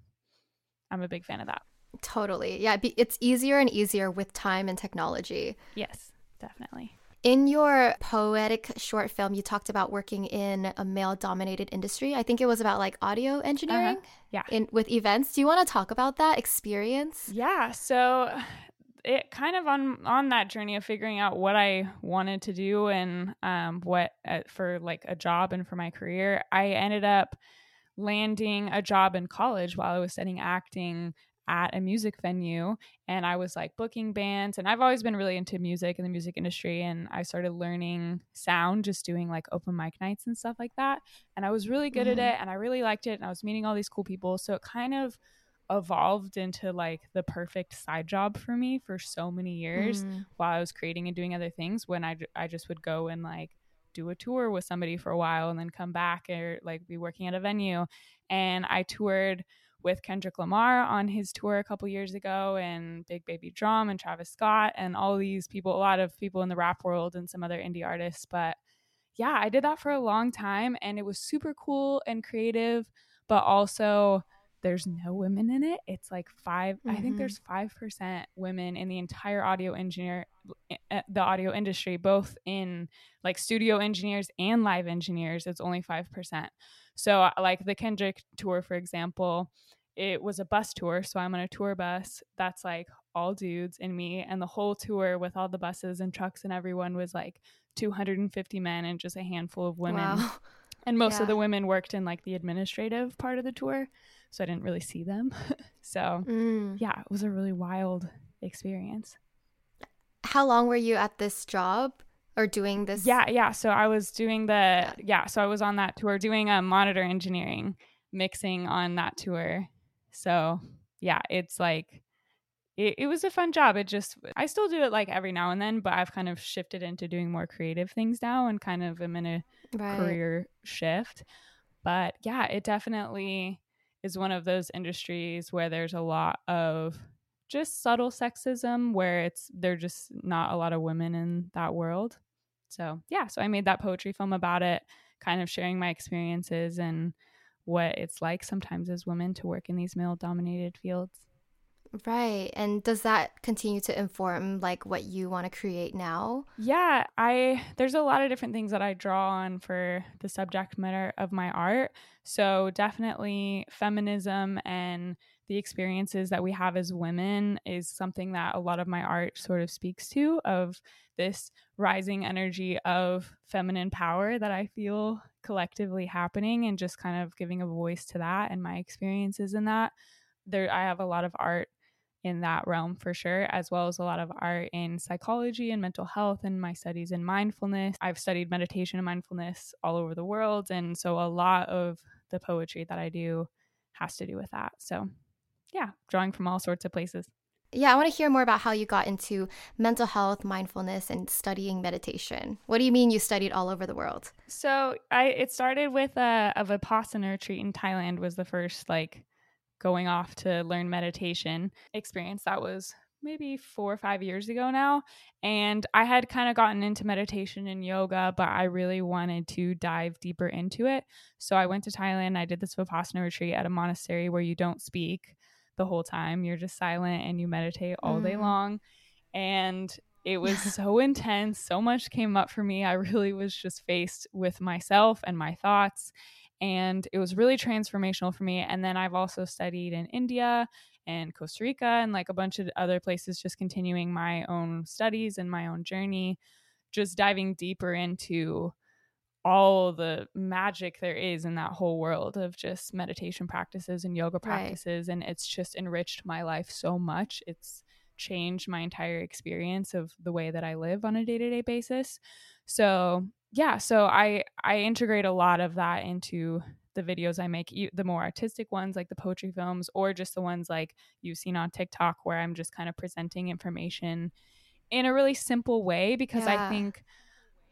I'm 0.90 1.02
a 1.02 1.08
big 1.08 1.24
fan 1.24 1.40
of 1.40 1.46
that. 1.46 1.62
Totally. 2.00 2.60
Yeah, 2.60 2.78
it's 2.82 3.18
easier 3.20 3.58
and 3.58 3.68
easier 3.70 4.10
with 4.10 4.32
time 4.32 4.68
and 4.68 4.78
technology. 4.78 5.56
Yes, 5.74 6.12
definitely. 6.40 6.98
In 7.22 7.46
your 7.46 7.94
poetic 8.00 8.72
short 8.76 9.10
film, 9.10 9.32
you 9.32 9.42
talked 9.42 9.68
about 9.68 9.92
working 9.92 10.24
in 10.24 10.72
a 10.76 10.84
male 10.84 11.14
dominated 11.14 11.68
industry. 11.70 12.14
I 12.16 12.24
think 12.24 12.40
it 12.40 12.46
was 12.46 12.60
about 12.60 12.80
like 12.80 12.96
audio 13.00 13.38
engineering. 13.38 13.98
Uh-huh. 13.98 14.06
Yeah. 14.32 14.42
In, 14.50 14.68
with 14.72 14.90
events. 14.90 15.32
Do 15.32 15.40
you 15.40 15.46
want 15.46 15.64
to 15.64 15.70
talk 15.70 15.92
about 15.92 16.16
that 16.16 16.38
experience? 16.38 17.30
Yeah. 17.32 17.70
So 17.70 18.36
it 19.04 19.30
kind 19.30 19.54
of 19.54 19.66
on 19.66 20.04
on 20.04 20.30
that 20.30 20.48
journey 20.48 20.76
of 20.76 20.84
figuring 20.84 21.18
out 21.18 21.38
what 21.38 21.54
I 21.54 21.88
wanted 22.02 22.42
to 22.42 22.52
do 22.52 22.88
and 22.88 23.34
um, 23.42 23.80
what 23.84 24.12
uh, 24.26 24.40
for 24.48 24.78
like 24.80 25.04
a 25.06 25.14
job 25.14 25.52
and 25.52 25.66
for 25.66 25.76
my 25.76 25.90
career, 25.90 26.42
I 26.50 26.68
ended 26.70 27.04
up 27.04 27.36
landing 27.96 28.68
a 28.72 28.82
job 28.82 29.14
in 29.14 29.26
college 29.26 29.76
while 29.76 29.94
I 29.94 29.98
was 29.98 30.12
studying 30.12 30.40
acting 30.40 31.14
at 31.48 31.74
a 31.74 31.80
music 31.80 32.14
venue 32.22 32.76
and 33.08 33.26
I 33.26 33.36
was 33.36 33.56
like 33.56 33.76
booking 33.76 34.12
bands 34.12 34.58
and 34.58 34.68
I've 34.68 34.80
always 34.80 35.02
been 35.02 35.16
really 35.16 35.36
into 35.36 35.58
music 35.58 35.98
and 35.98 36.04
the 36.04 36.10
music 36.10 36.34
industry 36.36 36.82
and 36.82 37.08
I 37.10 37.22
started 37.22 37.52
learning 37.52 38.20
sound 38.32 38.84
just 38.84 39.04
doing 39.04 39.28
like 39.28 39.46
open 39.50 39.74
mic 39.74 39.94
nights 40.00 40.26
and 40.26 40.38
stuff 40.38 40.56
like 40.58 40.72
that 40.76 41.00
and 41.36 41.44
I 41.44 41.50
was 41.50 41.68
really 41.68 41.90
good 41.90 42.06
mm-hmm. 42.06 42.20
at 42.20 42.34
it 42.34 42.40
and 42.40 42.48
I 42.48 42.54
really 42.54 42.82
liked 42.82 43.06
it 43.06 43.14
and 43.14 43.24
I 43.24 43.28
was 43.28 43.42
meeting 43.42 43.66
all 43.66 43.74
these 43.74 43.88
cool 43.88 44.04
people 44.04 44.38
so 44.38 44.54
it 44.54 44.62
kind 44.62 44.94
of 44.94 45.18
evolved 45.70 46.36
into 46.36 46.72
like 46.72 47.00
the 47.14 47.22
perfect 47.22 47.74
side 47.74 48.06
job 48.06 48.36
for 48.36 48.56
me 48.56 48.78
for 48.78 48.98
so 48.98 49.30
many 49.30 49.54
years 49.54 50.04
mm. 50.04 50.24
while 50.36 50.52
I 50.52 50.60
was 50.60 50.70
creating 50.70 51.08
and 51.08 51.16
doing 51.16 51.34
other 51.34 51.50
things 51.50 51.88
when 51.88 52.04
I, 52.04 52.16
I 52.36 52.46
just 52.46 52.68
would 52.68 52.82
go 52.82 53.08
and 53.08 53.22
like 53.22 53.50
do 53.94 54.10
a 54.10 54.14
tour 54.14 54.50
with 54.50 54.64
somebody 54.64 54.96
for 54.96 55.10
a 55.10 55.16
while 55.16 55.50
and 55.50 55.58
then 55.58 55.70
come 55.70 55.92
back 55.92 56.26
or 56.28 56.58
like 56.62 56.86
be 56.86 56.98
working 56.98 57.26
at 57.26 57.34
a 57.34 57.40
venue 57.40 57.86
and 58.30 58.66
I 58.68 58.82
toured 58.82 59.44
with 59.82 60.02
Kendrick 60.02 60.38
Lamar 60.38 60.82
on 60.82 61.08
his 61.08 61.32
tour 61.32 61.58
a 61.58 61.64
couple 61.64 61.88
years 61.88 62.14
ago, 62.14 62.56
and 62.56 63.06
Big 63.06 63.24
Baby 63.24 63.50
DRAM 63.50 63.90
and 63.90 63.98
Travis 63.98 64.30
Scott, 64.30 64.72
and 64.76 64.96
all 64.96 65.16
these 65.16 65.48
people, 65.48 65.74
a 65.74 65.78
lot 65.78 66.00
of 66.00 66.16
people 66.18 66.42
in 66.42 66.48
the 66.48 66.56
rap 66.56 66.84
world 66.84 67.14
and 67.14 67.28
some 67.28 67.42
other 67.42 67.58
indie 67.58 67.84
artists. 67.84 68.24
But 68.24 68.56
yeah, 69.16 69.36
I 69.38 69.48
did 69.48 69.64
that 69.64 69.78
for 69.78 69.92
a 69.92 70.00
long 70.00 70.32
time, 70.32 70.76
and 70.82 70.98
it 70.98 71.04
was 71.04 71.18
super 71.18 71.54
cool 71.54 72.02
and 72.06 72.24
creative, 72.24 72.90
but 73.28 73.44
also 73.44 74.24
there's 74.62 74.86
no 74.86 75.12
women 75.12 75.50
in 75.50 75.62
it. 75.64 75.80
It's 75.86 76.10
like 76.10 76.28
5 76.44 76.76
mm-hmm. 76.76 76.90
I 76.90 76.94
think 76.94 77.06
mm-hmm. 77.06 77.16
there's 77.16 77.38
five 77.38 77.74
percent 77.74 78.28
women 78.36 78.76
in 78.76 78.88
the 78.88 78.98
entire 78.98 79.44
audio 79.44 79.72
engineer, 79.72 80.26
eh, 80.70 80.76
eh, 80.90 81.02
the 81.08 81.20
audio 81.20 81.52
industry, 81.52 81.96
both 81.96 82.36
in 82.46 82.88
like 83.22 83.38
studio 83.38 83.78
engineers 83.78 84.28
and 84.38 84.64
live 84.64 84.86
engineers. 84.86 85.46
It's 85.46 85.60
only 85.60 85.82
five 85.82 86.10
percent. 86.10 86.50
So, 86.94 87.22
uh, 87.22 87.30
like 87.38 87.64
the 87.64 87.74
Kendrick 87.74 88.22
tour, 88.36 88.62
for 88.62 88.74
example, 88.74 89.50
it 89.96 90.22
was 90.22 90.38
a 90.38 90.44
bus 90.44 90.72
tour. 90.72 91.02
So 91.02 91.20
I'm 91.20 91.34
on 91.34 91.40
a 91.40 91.48
tour 91.48 91.74
bus 91.74 92.22
that's 92.36 92.64
like 92.64 92.88
all 93.14 93.34
dudes 93.34 93.78
and 93.80 93.94
me. 93.94 94.24
And 94.26 94.40
the 94.40 94.46
whole 94.46 94.74
tour 94.74 95.18
with 95.18 95.36
all 95.36 95.48
the 95.48 95.58
buses 95.58 96.00
and 96.00 96.12
trucks 96.12 96.44
and 96.44 96.52
everyone 96.52 96.96
was 96.96 97.14
like 97.14 97.40
250 97.76 98.60
men 98.60 98.84
and 98.84 98.98
just 98.98 99.16
a 99.16 99.22
handful 99.22 99.66
of 99.66 99.78
women. 99.78 100.18
Wow. 100.18 100.32
And 100.84 100.98
most 100.98 101.18
yeah. 101.18 101.22
of 101.22 101.28
the 101.28 101.36
women 101.36 101.68
worked 101.68 101.94
in 101.94 102.04
like 102.04 102.24
the 102.24 102.34
administrative 102.34 103.16
part 103.16 103.38
of 103.38 103.44
the 103.44 103.52
tour. 103.52 103.88
So 104.32 104.42
I 104.42 104.48
didn't 104.48 104.64
really 104.64 104.80
see 104.80 105.04
them. 105.04 105.32
so 105.80 106.24
mm. 106.26 106.74
yeah, 106.80 106.98
it 106.98 107.06
was 107.08 107.22
a 107.22 107.30
really 107.30 107.52
wild 107.52 108.08
experience. 108.40 109.16
How 110.24 110.44
long 110.44 110.66
were 110.66 110.74
you 110.74 110.96
at 110.96 111.18
this 111.18 111.44
job? 111.44 111.92
Or 112.36 112.46
doing 112.46 112.84
this 112.86 113.06
yeah 113.06 113.28
yeah 113.28 113.50
so 113.50 113.68
i 113.68 113.86
was 113.86 114.10
doing 114.10 114.46
the 114.46 114.92
yeah. 114.98 115.26
so 115.26 115.42
i 115.42 115.46
was 115.46 115.60
on 115.60 115.76
that 115.76 115.96
tour 115.96 116.18
doing 116.18 116.48
a 116.48 116.54
um, 116.54 116.66
monitor 116.66 117.02
engineering 117.02 117.76
mixing 118.12 118.66
on 118.66 118.96
that 118.96 119.16
tour. 119.16 119.68
So 120.12 120.60
yeah 121.00 121.20
it's 121.30 121.58
like 121.58 122.02
it, 122.76 122.94
it 122.98 123.06
was 123.06 123.24
a 123.24 123.30
fun 123.30 123.52
job 123.52 123.76
it 123.76 123.88
just 123.88 124.16
i 124.36 124.46
still 124.46 124.68
do 124.68 124.82
it 124.82 124.92
like 124.92 125.08
every 125.08 125.32
now 125.32 125.50
and 125.50 125.60
then 125.60 125.80
but 125.80 125.92
i've 125.92 126.12
kind 126.12 126.28
of 126.28 126.38
shifted 126.38 126.82
into 126.82 127.08
doing 127.08 127.30
more 127.30 127.46
creative 127.46 127.90
things 127.90 128.22
now 128.22 128.46
and 128.46 128.60
kind 128.60 128.84
of 128.84 129.00
am 129.02 129.16
in 129.16 129.26
a 129.26 129.44
right. 129.74 129.98
career 129.98 130.46
shift. 130.64 131.24
But 131.84 132.14
yeah 132.22 132.46
it 132.46 132.62
definitely 132.62 133.60
is 134.04 134.18
one 134.18 134.32
of 134.32 134.44
those 134.44 134.70
industries 134.74 135.52
where 135.52 135.68
there's 135.68 135.94
a 135.94 136.00
lot 136.00 136.38
of 136.46 136.98
just 137.52 137.82
subtle 137.82 138.10
sexism 138.10 138.94
where 138.94 139.24
it's 139.24 139.50
there're 139.52 139.76
just 139.76 140.08
not 140.24 140.52
a 140.52 140.56
lot 140.56 140.72
of 140.72 140.80
women 140.80 141.14
in 141.14 141.50
that 141.52 141.74
world. 141.74 142.18
So, 142.68 143.02
yeah, 143.10 143.26
so 143.26 143.42
I 143.42 143.48
made 143.48 143.66
that 143.66 143.82
poetry 143.82 144.12
film 144.12 144.32
about 144.32 144.62
it, 144.62 144.82
kind 145.20 145.42
of 145.42 145.50
sharing 145.50 145.78
my 145.78 145.90
experiences 145.90 146.78
and 146.78 147.12
what 147.66 147.98
it's 147.98 148.22
like 148.22 148.42
sometimes 148.42 148.88
as 148.88 149.06
women 149.06 149.34
to 149.34 149.46
work 149.46 149.68
in 149.68 149.76
these 149.76 149.94
male 149.94 150.16
dominated 150.16 150.78
fields. 150.78 151.20
Right. 152.06 152.50
And 152.54 152.82
does 152.82 153.02
that 153.02 153.42
continue 153.42 153.80
to 153.82 153.98
inform 153.98 154.60
like 154.60 154.86
what 154.86 155.04
you 155.04 155.28
want 155.28 155.50
to 155.50 155.58
create 155.58 155.94
now? 155.94 156.46
Yeah, 156.58 157.06
I 157.16 157.64
there's 157.78 157.94
a 157.94 158.02
lot 158.02 158.20
of 158.22 158.28
different 158.28 158.52
things 158.52 158.70
that 158.72 158.82
I 158.82 158.92
draw 158.92 159.30
on 159.30 159.58
for 159.58 160.04
the 160.20 160.28
subject 160.28 160.76
matter 160.76 161.12
of 161.16 161.32
my 161.32 161.50
art. 161.50 161.92
So 162.24 162.70
definitely 162.70 163.64
feminism 163.70 164.60
and 164.66 165.16
the 165.48 165.56
experiences 165.56 166.28
that 166.30 166.42
we 166.42 166.52
have 166.52 166.76
as 166.76 166.92
women 166.92 167.58
is 167.64 167.88
something 167.88 168.32
that 168.32 168.54
a 168.54 168.60
lot 168.60 168.80
of 168.80 168.86
my 168.86 169.02
art 169.02 169.38
sort 169.38 169.62
of 169.62 169.70
speaks 169.70 170.08
to 170.10 170.40
of 170.44 170.80
this 171.16 171.50
rising 171.78 172.24
energy 172.24 172.78
of 172.80 173.32
feminine 173.46 173.90
power 173.90 174.38
that 174.38 174.52
I 174.52 174.66
feel 174.66 175.22
collectively 175.42 176.04
happening 176.06 176.66
and 176.66 176.78
just 176.78 176.98
kind 176.98 177.22
of 177.22 177.34
giving 177.36 177.62
a 177.62 177.66
voice 177.66 178.04
to 178.06 178.18
that 178.18 178.50
and 178.50 178.62
my 178.62 178.76
experiences 178.76 179.54
in 179.54 179.64
that. 179.64 179.92
There 180.46 180.70
I 180.70 180.82
have 180.82 181.00
a 181.00 181.06
lot 181.06 181.24
of 181.24 181.32
art 181.38 181.68
in 182.24 182.40
that 182.40 182.66
realm 182.66 182.96
for 182.96 183.12
sure, 183.14 183.46
as 183.50 183.70
well 183.70 183.88
as 183.88 183.98
a 183.98 184.04
lot 184.04 184.20
of 184.20 184.30
art 184.40 184.70
in 184.72 184.98
psychology 184.98 185.70
and 185.70 185.82
mental 185.82 186.04
health 186.04 186.40
and 186.44 186.60
my 186.60 186.72
studies 186.72 187.10
in 187.12 187.24
mindfulness. 187.24 187.96
I've 188.00 188.18
studied 188.18 188.50
meditation 188.50 188.98
and 188.98 189.04
mindfulness 189.04 189.74
all 189.82 189.96
over 189.96 190.14
the 190.14 190.24
world. 190.24 190.68
And 190.70 190.96
so 190.96 191.18
a 191.18 191.28
lot 191.28 191.68
of 191.68 191.98
the 192.30 192.40
poetry 192.40 192.84
that 192.88 192.98
I 192.98 193.08
do 193.08 193.48
has 193.92 194.16
to 194.16 194.26
do 194.26 194.36
with 194.36 194.50
that. 194.50 194.72
So, 194.78 195.08
yeah, 195.72 195.90
drawing 196.08 196.32
from 196.32 196.46
all 196.46 196.58
sorts 196.58 196.84
of 196.84 196.92
places. 196.92 197.26
Yeah, 197.74 197.90
I 197.90 197.96
want 197.96 198.10
to 198.10 198.14
hear 198.14 198.28
more 198.28 198.42
about 198.42 198.60
how 198.60 198.72
you 198.72 198.84
got 198.84 199.06
into 199.06 199.48
mental 199.78 200.04
health, 200.04 200.44
mindfulness, 200.44 201.08
and 201.08 201.30
studying 201.30 201.80
meditation. 201.80 202.58
What 202.66 202.78
do 202.78 202.84
you 202.84 202.92
mean 202.92 203.10
you 203.10 203.18
studied 203.18 203.50
all 203.50 203.70
over 203.70 203.86
the 203.86 203.94
world? 203.94 204.32
So 204.46 204.94
I 205.10 205.28
it 205.28 205.52
started 205.52 205.88
with 205.88 206.14
a, 206.18 206.52
a 206.54 206.64
Vipassana 206.66 207.30
retreat 207.30 207.60
in 207.60 207.72
Thailand 207.72 208.18
was 208.18 208.36
the 208.36 208.44
first 208.44 208.90
like 208.90 209.24
going 209.82 210.08
off 210.08 210.34
to 210.36 210.62
learn 210.62 210.88
meditation 210.88 211.72
experience 211.92 212.44
that 212.44 212.62
was 212.62 212.94
maybe 213.22 213.56
four 213.56 213.92
or 213.92 213.96
five 213.96 214.22
years 214.22 214.48
ago 214.48 214.70
now. 214.70 215.02
And 215.42 215.86
I 215.94 216.04
had 216.04 216.28
kind 216.28 216.48
of 216.48 216.56
gotten 216.56 216.82
into 216.82 217.06
meditation 217.06 217.66
and 217.66 217.84
yoga, 217.84 218.34
but 218.36 218.48
I 218.48 218.64
really 218.64 219.00
wanted 219.00 219.46
to 219.48 219.74
dive 219.74 220.18
deeper 220.20 220.48
into 220.48 220.86
it. 220.86 221.04
So 221.38 221.56
I 221.56 221.66
went 221.66 221.84
to 221.84 221.90
Thailand. 221.90 222.36
I 222.36 222.44
did 222.44 222.60
this 222.60 222.74
Vipassana 222.74 223.22
retreat 223.22 223.54
at 223.54 223.66
a 223.66 223.70
monastery 223.70 224.28
where 224.28 224.42
you 224.42 224.54
don't 224.54 224.82
speak 224.82 225.36
the 225.78 225.86
whole 225.86 226.04
time, 226.04 226.44
you're 226.44 226.56
just 226.56 226.76
silent 226.76 227.22
and 227.24 227.40
you 227.40 227.48
meditate 227.48 227.96
all 228.02 228.20
day 228.20 228.34
mm. 228.34 228.40
long. 228.40 228.80
And 229.32 229.94
it 230.24 230.38
was 230.38 230.60
so 230.74 230.98
intense. 230.98 231.58
So 231.58 231.80
much 231.80 232.10
came 232.10 232.36
up 232.36 232.50
for 232.50 232.62
me. 232.62 232.84
I 232.84 232.92
really 232.92 233.32
was 233.32 233.54
just 233.54 233.84
faced 233.86 234.26
with 234.32 234.60
myself 234.60 235.20
and 235.24 235.36
my 235.36 235.54
thoughts 235.54 236.12
and 236.62 237.08
it 237.12 237.18
was 237.18 237.36
really 237.36 237.56
transformational 237.56 238.32
for 238.32 238.44
me. 238.44 238.60
And 238.60 238.84
then 238.84 238.96
I've 238.96 239.14
also 239.14 239.44
studied 239.44 239.92
in 239.92 240.06
India 240.06 240.68
and 241.08 241.34
Costa 241.34 241.64
Rica 241.64 241.84
and 241.84 242.12
like 242.12 242.28
a 242.28 242.34
bunch 242.34 242.60
of 242.60 242.70
other 242.76 243.00
places, 243.00 243.42
just 243.42 243.58
continuing 243.58 244.12
my 244.12 244.44
own 244.44 244.86
studies 244.86 245.38
and 245.38 245.50
my 245.50 245.66
own 245.66 245.82
journey, 245.82 246.38
just 246.92 247.18
diving 247.18 247.54
deeper 247.54 247.92
into 247.92 248.72
all 249.44 249.92
the 249.92 250.28
magic 250.36 251.00
there 251.00 251.16
is 251.16 251.44
in 251.44 251.56
that 251.56 251.72
whole 251.72 251.98
world 251.98 252.36
of 252.36 252.56
just 252.56 252.94
meditation 252.94 253.48
practices 253.48 254.04
and 254.04 254.16
yoga 254.16 254.38
practices. 254.38 255.08
Right. 255.08 255.12
And 255.14 255.24
it's 255.24 255.44
just 255.44 255.74
enriched 255.74 256.24
my 256.24 256.44
life 256.44 256.70
so 256.70 256.96
much. 256.96 257.42
It's 257.48 257.82
changed 258.16 258.68
my 258.68 258.82
entire 258.82 259.18
experience 259.18 259.94
of 259.94 260.12
the 260.22 260.30
way 260.30 260.52
that 260.52 260.62
I 260.62 260.76
live 260.76 261.04
on 261.04 261.16
a 261.16 261.24
day 261.24 261.38
to 261.38 261.50
day 261.50 261.62
basis. 261.62 262.20
So 262.66 263.26
yeah, 263.52 263.76
so 263.78 264.06
I 264.06 264.44
I 264.64 264.78
integrate 264.78 265.26
a 265.26 265.32
lot 265.32 265.60
of 265.60 265.74
that 265.74 266.04
into 266.04 266.62
the 266.94 267.02
videos 267.02 267.38
I 267.38 267.46
make, 267.46 267.72
the 267.92 268.04
more 268.04 268.22
artistic 268.22 268.72
ones 268.72 268.96
like 268.96 269.08
the 269.08 269.14
poetry 269.14 269.52
films, 269.52 269.88
or 269.94 270.12
just 270.12 270.34
the 270.34 270.40
ones 270.40 270.68
like 270.68 270.94
you've 271.20 271.38
seen 271.38 271.56
on 271.56 271.70
TikTok 271.70 272.16
where 272.24 272.38
I'm 272.38 272.54
just 272.54 272.74
kind 272.74 272.88
of 272.88 272.96
presenting 272.96 273.48
information 273.48 274.32
in 274.90 275.06
a 275.06 275.12
really 275.12 275.34
simple 275.34 275.84
way 275.84 276.16
because 276.16 276.44
yeah. 276.44 276.66
I 276.66 276.68
think 276.70 277.04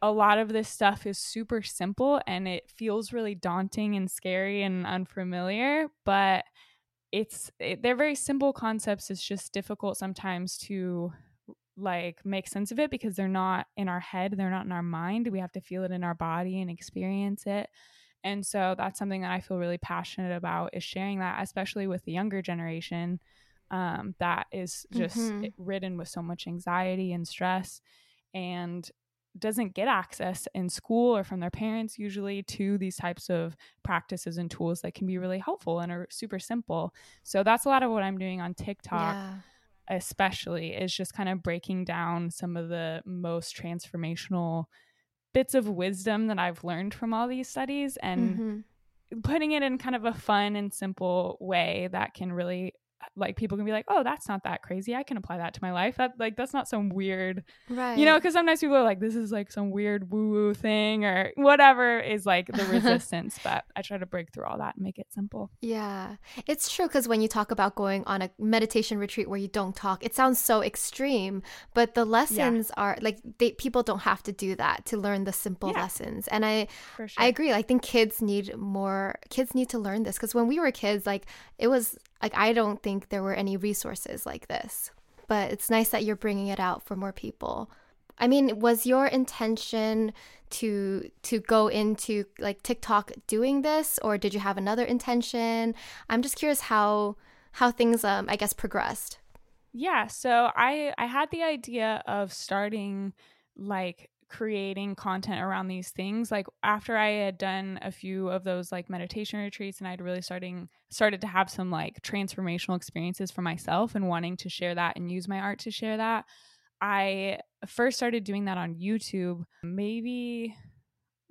a 0.02 0.10
lot 0.10 0.38
of 0.38 0.48
this 0.48 0.68
stuff 0.68 1.06
is 1.06 1.18
super 1.18 1.60
simple 1.62 2.20
and 2.26 2.48
it 2.48 2.70
feels 2.70 3.12
really 3.12 3.34
daunting 3.34 3.96
and 3.96 4.10
scary 4.10 4.62
and 4.62 4.86
unfamiliar, 4.86 5.88
but 6.04 6.44
it's 7.12 7.50
it, 7.58 7.82
they're 7.82 7.96
very 7.96 8.14
simple 8.14 8.52
concepts 8.52 9.10
it's 9.10 9.22
just 9.22 9.52
difficult 9.52 9.96
sometimes 9.96 10.56
to 10.56 11.12
like 11.76 12.24
make 12.24 12.48
sense 12.48 12.70
of 12.70 12.78
it 12.78 12.90
because 12.90 13.16
they're 13.16 13.28
not 13.28 13.66
in 13.76 13.88
our 13.88 14.00
head 14.00 14.34
they're 14.36 14.50
not 14.50 14.66
in 14.66 14.72
our 14.72 14.82
mind 14.82 15.28
we 15.28 15.40
have 15.40 15.52
to 15.52 15.60
feel 15.60 15.84
it 15.84 15.90
in 15.90 16.04
our 16.04 16.14
body 16.14 16.60
and 16.60 16.70
experience 16.70 17.46
it 17.46 17.68
and 18.22 18.44
so 18.44 18.74
that's 18.76 18.98
something 18.98 19.22
that 19.22 19.30
i 19.30 19.40
feel 19.40 19.58
really 19.58 19.78
passionate 19.78 20.34
about 20.34 20.70
is 20.72 20.84
sharing 20.84 21.20
that 21.20 21.42
especially 21.42 21.86
with 21.86 22.04
the 22.04 22.12
younger 22.12 22.42
generation 22.42 23.20
um, 23.70 24.16
that 24.18 24.46
is 24.50 24.84
just 24.92 25.16
mm-hmm. 25.16 25.46
ridden 25.56 25.96
with 25.96 26.08
so 26.08 26.20
much 26.20 26.46
anxiety 26.46 27.12
and 27.12 27.26
stress 27.26 27.80
and 28.34 28.90
doesn't 29.38 29.74
get 29.74 29.88
access 29.88 30.48
in 30.54 30.68
school 30.68 31.16
or 31.16 31.22
from 31.22 31.40
their 31.40 31.50
parents 31.50 31.98
usually 31.98 32.42
to 32.42 32.76
these 32.78 32.96
types 32.96 33.30
of 33.30 33.56
practices 33.84 34.38
and 34.38 34.50
tools 34.50 34.80
that 34.80 34.94
can 34.94 35.06
be 35.06 35.18
really 35.18 35.38
helpful 35.38 35.80
and 35.80 35.92
are 35.92 36.08
super 36.10 36.38
simple. 36.38 36.92
So 37.22 37.42
that's 37.42 37.64
a 37.64 37.68
lot 37.68 37.82
of 37.82 37.90
what 37.90 38.02
I'm 38.02 38.18
doing 38.18 38.40
on 38.40 38.54
TikTok. 38.54 39.14
Yeah. 39.14 39.34
Especially 39.90 40.72
is 40.72 40.94
just 40.94 41.12
kind 41.12 41.28
of 41.28 41.42
breaking 41.42 41.84
down 41.84 42.30
some 42.30 42.56
of 42.56 42.68
the 42.68 43.02
most 43.04 43.56
transformational 43.56 44.64
bits 45.34 45.54
of 45.54 45.68
wisdom 45.68 46.28
that 46.28 46.38
I've 46.38 46.64
learned 46.64 46.94
from 46.94 47.12
all 47.12 47.28
these 47.28 47.48
studies 47.48 47.98
and 48.02 48.30
mm-hmm. 48.30 49.20
putting 49.20 49.52
it 49.52 49.62
in 49.62 49.78
kind 49.78 49.96
of 49.96 50.04
a 50.04 50.14
fun 50.14 50.56
and 50.56 50.72
simple 50.72 51.36
way 51.40 51.88
that 51.92 52.14
can 52.14 52.32
really 52.32 52.72
like 53.16 53.36
people 53.36 53.56
can 53.56 53.64
be 53.64 53.72
like, 53.72 53.86
oh, 53.88 54.02
that's 54.02 54.28
not 54.28 54.44
that 54.44 54.62
crazy. 54.62 54.94
I 54.94 55.02
can 55.02 55.16
apply 55.16 55.38
that 55.38 55.54
to 55.54 55.60
my 55.62 55.72
life. 55.72 55.96
That 55.96 56.12
like 56.18 56.36
that's 56.36 56.52
not 56.52 56.68
some 56.68 56.88
weird, 56.88 57.44
right? 57.68 57.98
You 57.98 58.04
know, 58.04 58.16
because 58.16 58.34
sometimes 58.34 58.60
people 58.60 58.76
are 58.76 58.84
like, 58.84 59.00
this 59.00 59.14
is 59.14 59.32
like 59.32 59.50
some 59.50 59.70
weird 59.70 60.10
woo 60.10 60.30
woo 60.30 60.54
thing 60.54 61.04
or 61.04 61.32
whatever 61.36 61.98
is 61.98 62.26
like 62.26 62.46
the 62.46 62.64
resistance. 62.72 63.38
but 63.42 63.64
I 63.76 63.82
try 63.82 63.98
to 63.98 64.06
break 64.06 64.32
through 64.32 64.44
all 64.44 64.58
that 64.58 64.76
and 64.76 64.84
make 64.84 64.98
it 64.98 65.06
simple. 65.12 65.50
Yeah, 65.60 66.16
it's 66.46 66.72
true 66.72 66.86
because 66.86 67.08
when 67.08 67.20
you 67.20 67.28
talk 67.28 67.50
about 67.50 67.74
going 67.74 68.04
on 68.04 68.22
a 68.22 68.30
meditation 68.38 68.98
retreat 68.98 69.28
where 69.28 69.38
you 69.38 69.48
don't 69.48 69.74
talk, 69.74 70.04
it 70.04 70.14
sounds 70.14 70.38
so 70.38 70.62
extreme. 70.62 71.42
But 71.74 71.94
the 71.94 72.04
lessons 72.04 72.70
yeah. 72.76 72.82
are 72.82 72.98
like 73.00 73.18
they, 73.38 73.52
people 73.52 73.82
don't 73.82 74.00
have 74.00 74.22
to 74.24 74.32
do 74.32 74.54
that 74.56 74.86
to 74.86 74.96
learn 74.96 75.24
the 75.24 75.32
simple 75.32 75.70
yeah. 75.70 75.82
lessons. 75.82 76.28
And 76.28 76.44
I, 76.44 76.68
sure. 76.96 77.08
I 77.18 77.26
agree. 77.26 77.52
I 77.52 77.62
think 77.62 77.82
kids 77.82 78.22
need 78.22 78.56
more. 78.56 79.18
Kids 79.30 79.54
need 79.54 79.68
to 79.70 79.78
learn 79.78 80.02
this 80.04 80.16
because 80.16 80.34
when 80.34 80.46
we 80.46 80.58
were 80.60 80.70
kids, 80.70 81.06
like 81.06 81.26
it 81.58 81.68
was 81.68 81.98
like 82.22 82.36
I 82.36 82.52
don't 82.52 82.82
think 82.82 83.08
there 83.08 83.22
were 83.22 83.34
any 83.34 83.56
resources 83.56 84.26
like 84.26 84.48
this. 84.48 84.90
But 85.26 85.52
it's 85.52 85.70
nice 85.70 85.90
that 85.90 86.04
you're 86.04 86.16
bringing 86.16 86.48
it 86.48 86.58
out 86.58 86.82
for 86.82 86.96
more 86.96 87.12
people. 87.12 87.70
I 88.18 88.28
mean, 88.28 88.58
was 88.58 88.84
your 88.84 89.06
intention 89.06 90.12
to 90.50 91.10
to 91.22 91.40
go 91.40 91.68
into 91.68 92.24
like 92.38 92.62
TikTok 92.62 93.12
doing 93.26 93.62
this 93.62 93.98
or 94.02 94.18
did 94.18 94.34
you 94.34 94.40
have 94.40 94.58
another 94.58 94.84
intention? 94.84 95.74
I'm 96.08 96.22
just 96.22 96.36
curious 96.36 96.62
how 96.62 97.16
how 97.52 97.70
things 97.70 98.04
um 98.04 98.26
I 98.28 98.36
guess 98.36 98.52
progressed. 98.52 99.18
Yeah, 99.72 100.08
so 100.08 100.50
I 100.54 100.92
I 100.98 101.06
had 101.06 101.30
the 101.30 101.42
idea 101.42 102.02
of 102.06 102.32
starting 102.32 103.12
like 103.56 104.10
creating 104.30 104.94
content 104.94 105.42
around 105.42 105.68
these 105.68 105.90
things 105.90 106.30
like 106.30 106.46
after 106.62 106.96
i 106.96 107.10
had 107.10 107.36
done 107.36 107.78
a 107.82 107.90
few 107.90 108.28
of 108.28 108.44
those 108.44 108.70
like 108.70 108.88
meditation 108.88 109.40
retreats 109.40 109.78
and 109.78 109.88
i'd 109.88 110.00
really 110.00 110.22
starting 110.22 110.68
started 110.90 111.20
to 111.20 111.26
have 111.26 111.50
some 111.50 111.70
like 111.70 112.00
transformational 112.02 112.76
experiences 112.76 113.30
for 113.30 113.42
myself 113.42 113.94
and 113.94 114.08
wanting 114.08 114.36
to 114.36 114.48
share 114.48 114.74
that 114.74 114.96
and 114.96 115.10
use 115.10 115.28
my 115.28 115.40
art 115.40 115.58
to 115.58 115.70
share 115.70 115.96
that 115.96 116.24
i 116.80 117.38
first 117.66 117.96
started 117.96 118.24
doing 118.24 118.44
that 118.44 118.56
on 118.56 118.74
youtube 118.74 119.42
maybe 119.62 120.54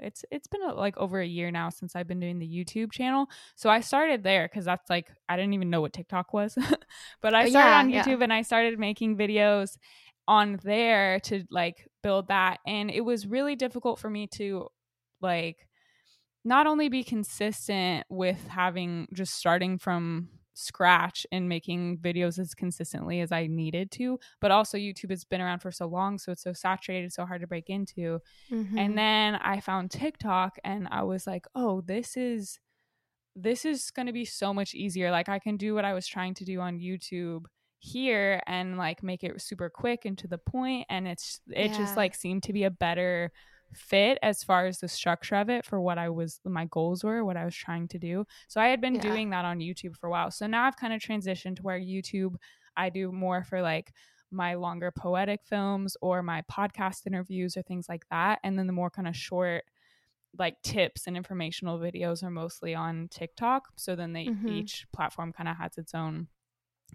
it's 0.02 0.24
it's 0.32 0.48
been 0.48 0.62
uh, 0.64 0.74
like 0.74 0.98
over 0.98 1.20
a 1.20 1.26
year 1.26 1.52
now 1.52 1.70
since 1.70 1.96
I've 1.96 2.08
been 2.08 2.20
doing 2.20 2.40
the 2.40 2.48
YouTube 2.48 2.92
channel. 2.92 3.28
So 3.56 3.70
I 3.70 3.82
started 3.82 4.24
there 4.24 4.48
because 4.48 4.66
that's 4.66 4.90
like 4.90 5.12
I 5.28 5.36
didn't 5.36 5.54
even 5.54 5.70
know 5.70 5.82
what 5.82 5.94
TikTok 5.94 6.34
was, 6.34 6.58
but 7.22 7.36
I 7.36 7.46
oh, 7.46 7.50
started 7.50 7.70
yeah, 7.70 7.80
on 7.80 7.90
YouTube 7.90 8.20
yeah. 8.20 8.24
and 8.24 8.34
I 8.34 8.42
started 8.42 8.80
making 8.80 9.18
videos 9.18 9.78
on 10.30 10.60
there 10.64 11.20
to 11.20 11.44
like 11.50 11.90
build 12.04 12.28
that 12.28 12.60
and 12.68 12.92
it 12.92 13.02
was 13.02 13.26
really 13.26 13.56
difficult 13.56 13.98
for 13.98 14.10
me 14.10 14.28
to 14.28 14.68
like 15.22 15.68
not 16.46 16.68
only 16.68 16.88
be 16.88 17.04
consistent 17.04 18.06
with 18.10 18.48
having 18.48 19.08
just 19.12 19.34
starting 19.34 19.78
from 19.78 20.30
scratch 20.54 21.26
and 21.32 21.50
making 21.50 21.98
videos 21.98 22.38
as 22.38 22.54
consistently 22.54 23.22
as 23.22 23.32
I 23.32 23.48
needed 23.48 23.92
to, 23.92 24.20
but 24.42 24.52
also 24.52 24.78
YouTube 24.78 25.10
has 25.10 25.24
been 25.24 25.42
around 25.42 25.60
for 25.60 25.72
so 25.72 25.88
long, 25.88 26.18
so 26.18 26.32
it's 26.32 26.44
so 26.44 26.54
saturated, 26.54 27.14
so 27.14 27.26
hard 27.26 27.42
to 27.42 27.48
break 27.48 27.70
into. 27.70 28.20
Mm-hmm. 28.52 28.78
And 28.78 28.98
then 28.98 29.36
I 29.36 29.62
found 29.62 29.92
TikTok 29.92 30.58
and 30.64 30.88
I 30.92 31.04
was 31.04 31.26
like, 31.26 31.46
"Oh, 31.56 31.82
this 31.82 32.18
is 32.18 32.60
this 33.36 33.66
is 33.66 33.92
going 33.92 34.08
to 34.08 34.14
be 34.14 34.26
so 34.26 34.54
much 34.54 34.74
easier. 34.74 35.12
Like 35.12 35.30
I 35.30 35.40
can 35.40 35.58
do 35.58 35.74
what 35.74 35.86
I 35.86 35.94
was 35.94 36.08
trying 36.08 36.34
to 36.36 36.46
do 36.46 36.60
on 36.60 36.80
YouTube 36.80 37.46
here 37.80 38.42
and 38.46 38.78
like 38.78 39.02
make 39.02 39.24
it 39.24 39.42
super 39.42 39.70
quick 39.70 40.06
and 40.06 40.18
to 40.18 40.28
the 40.28 40.38
point 40.38 40.86
and 40.90 41.08
it's 41.08 41.40
it 41.50 41.72
yeah. 41.72 41.78
just 41.78 41.96
like 41.96 42.14
seemed 42.14 42.44
to 42.44 42.54
be 42.54 42.66
a 42.66 42.70
better 42.70 43.32
fit 43.74 44.18
as 44.22 44.44
far 44.44 44.66
as 44.66 44.80
the 44.80 44.88
structure 44.88 45.36
of 45.36 45.50
it 45.50 45.66
for 45.66 45.80
what 45.80 45.98
I 45.98 46.10
was 46.10 46.40
my 46.46 46.66
goals 46.66 47.04
were, 47.04 47.24
what 47.24 47.38
I 47.38 47.46
was 47.46 47.56
trying 47.56 47.88
to 47.90 48.00
do. 48.00 48.26
So 48.48 48.60
I 48.60 48.68
had 48.68 48.82
been 48.82 48.96
yeah. 48.96 49.02
doing 49.02 49.30
that 49.30 49.46
on 49.46 49.60
YouTube 49.60 49.96
for 49.96 50.08
a 50.08 50.10
while. 50.10 50.32
So 50.32 50.48
now 50.48 50.66
I've 50.66 50.78
kind 50.78 50.94
of 50.94 51.02
transitioned 51.02 51.58
to 51.58 51.64
where 51.64 51.80
YouTube 51.80 52.36
I 52.76 52.90
do 52.90 53.12
more 53.12 53.44
for 53.44 53.62
like 53.62 53.94
my 54.32 54.56
longer 54.56 54.92
poetic 54.92 55.42
films 55.44 55.98
or 56.02 56.22
my 56.22 56.44
podcast 56.52 57.08
interviews 57.08 57.58
or 57.58 57.62
things 57.62 57.88
like 57.90 58.06
that. 58.10 58.40
And 58.44 58.58
then 58.58 58.68
the 58.68 58.74
more 58.74 58.90
kind 58.90 59.08
of 59.08 59.16
short 59.16 59.64
like 60.38 60.62
tips 60.62 61.08
and 61.08 61.18
informational 61.18 61.80
videos 61.80 62.24
are 62.24 62.30
mostly 62.30 62.76
on 62.76 63.08
TikTok. 63.10 63.70
So 63.76 63.96
then 63.96 64.14
they 64.14 64.26
mm-hmm. 64.26 64.50
each 64.50 64.86
platform 64.94 65.34
kind 65.34 65.50
of 65.50 65.58
has 65.58 65.78
its 65.78 65.96
own 65.96 66.28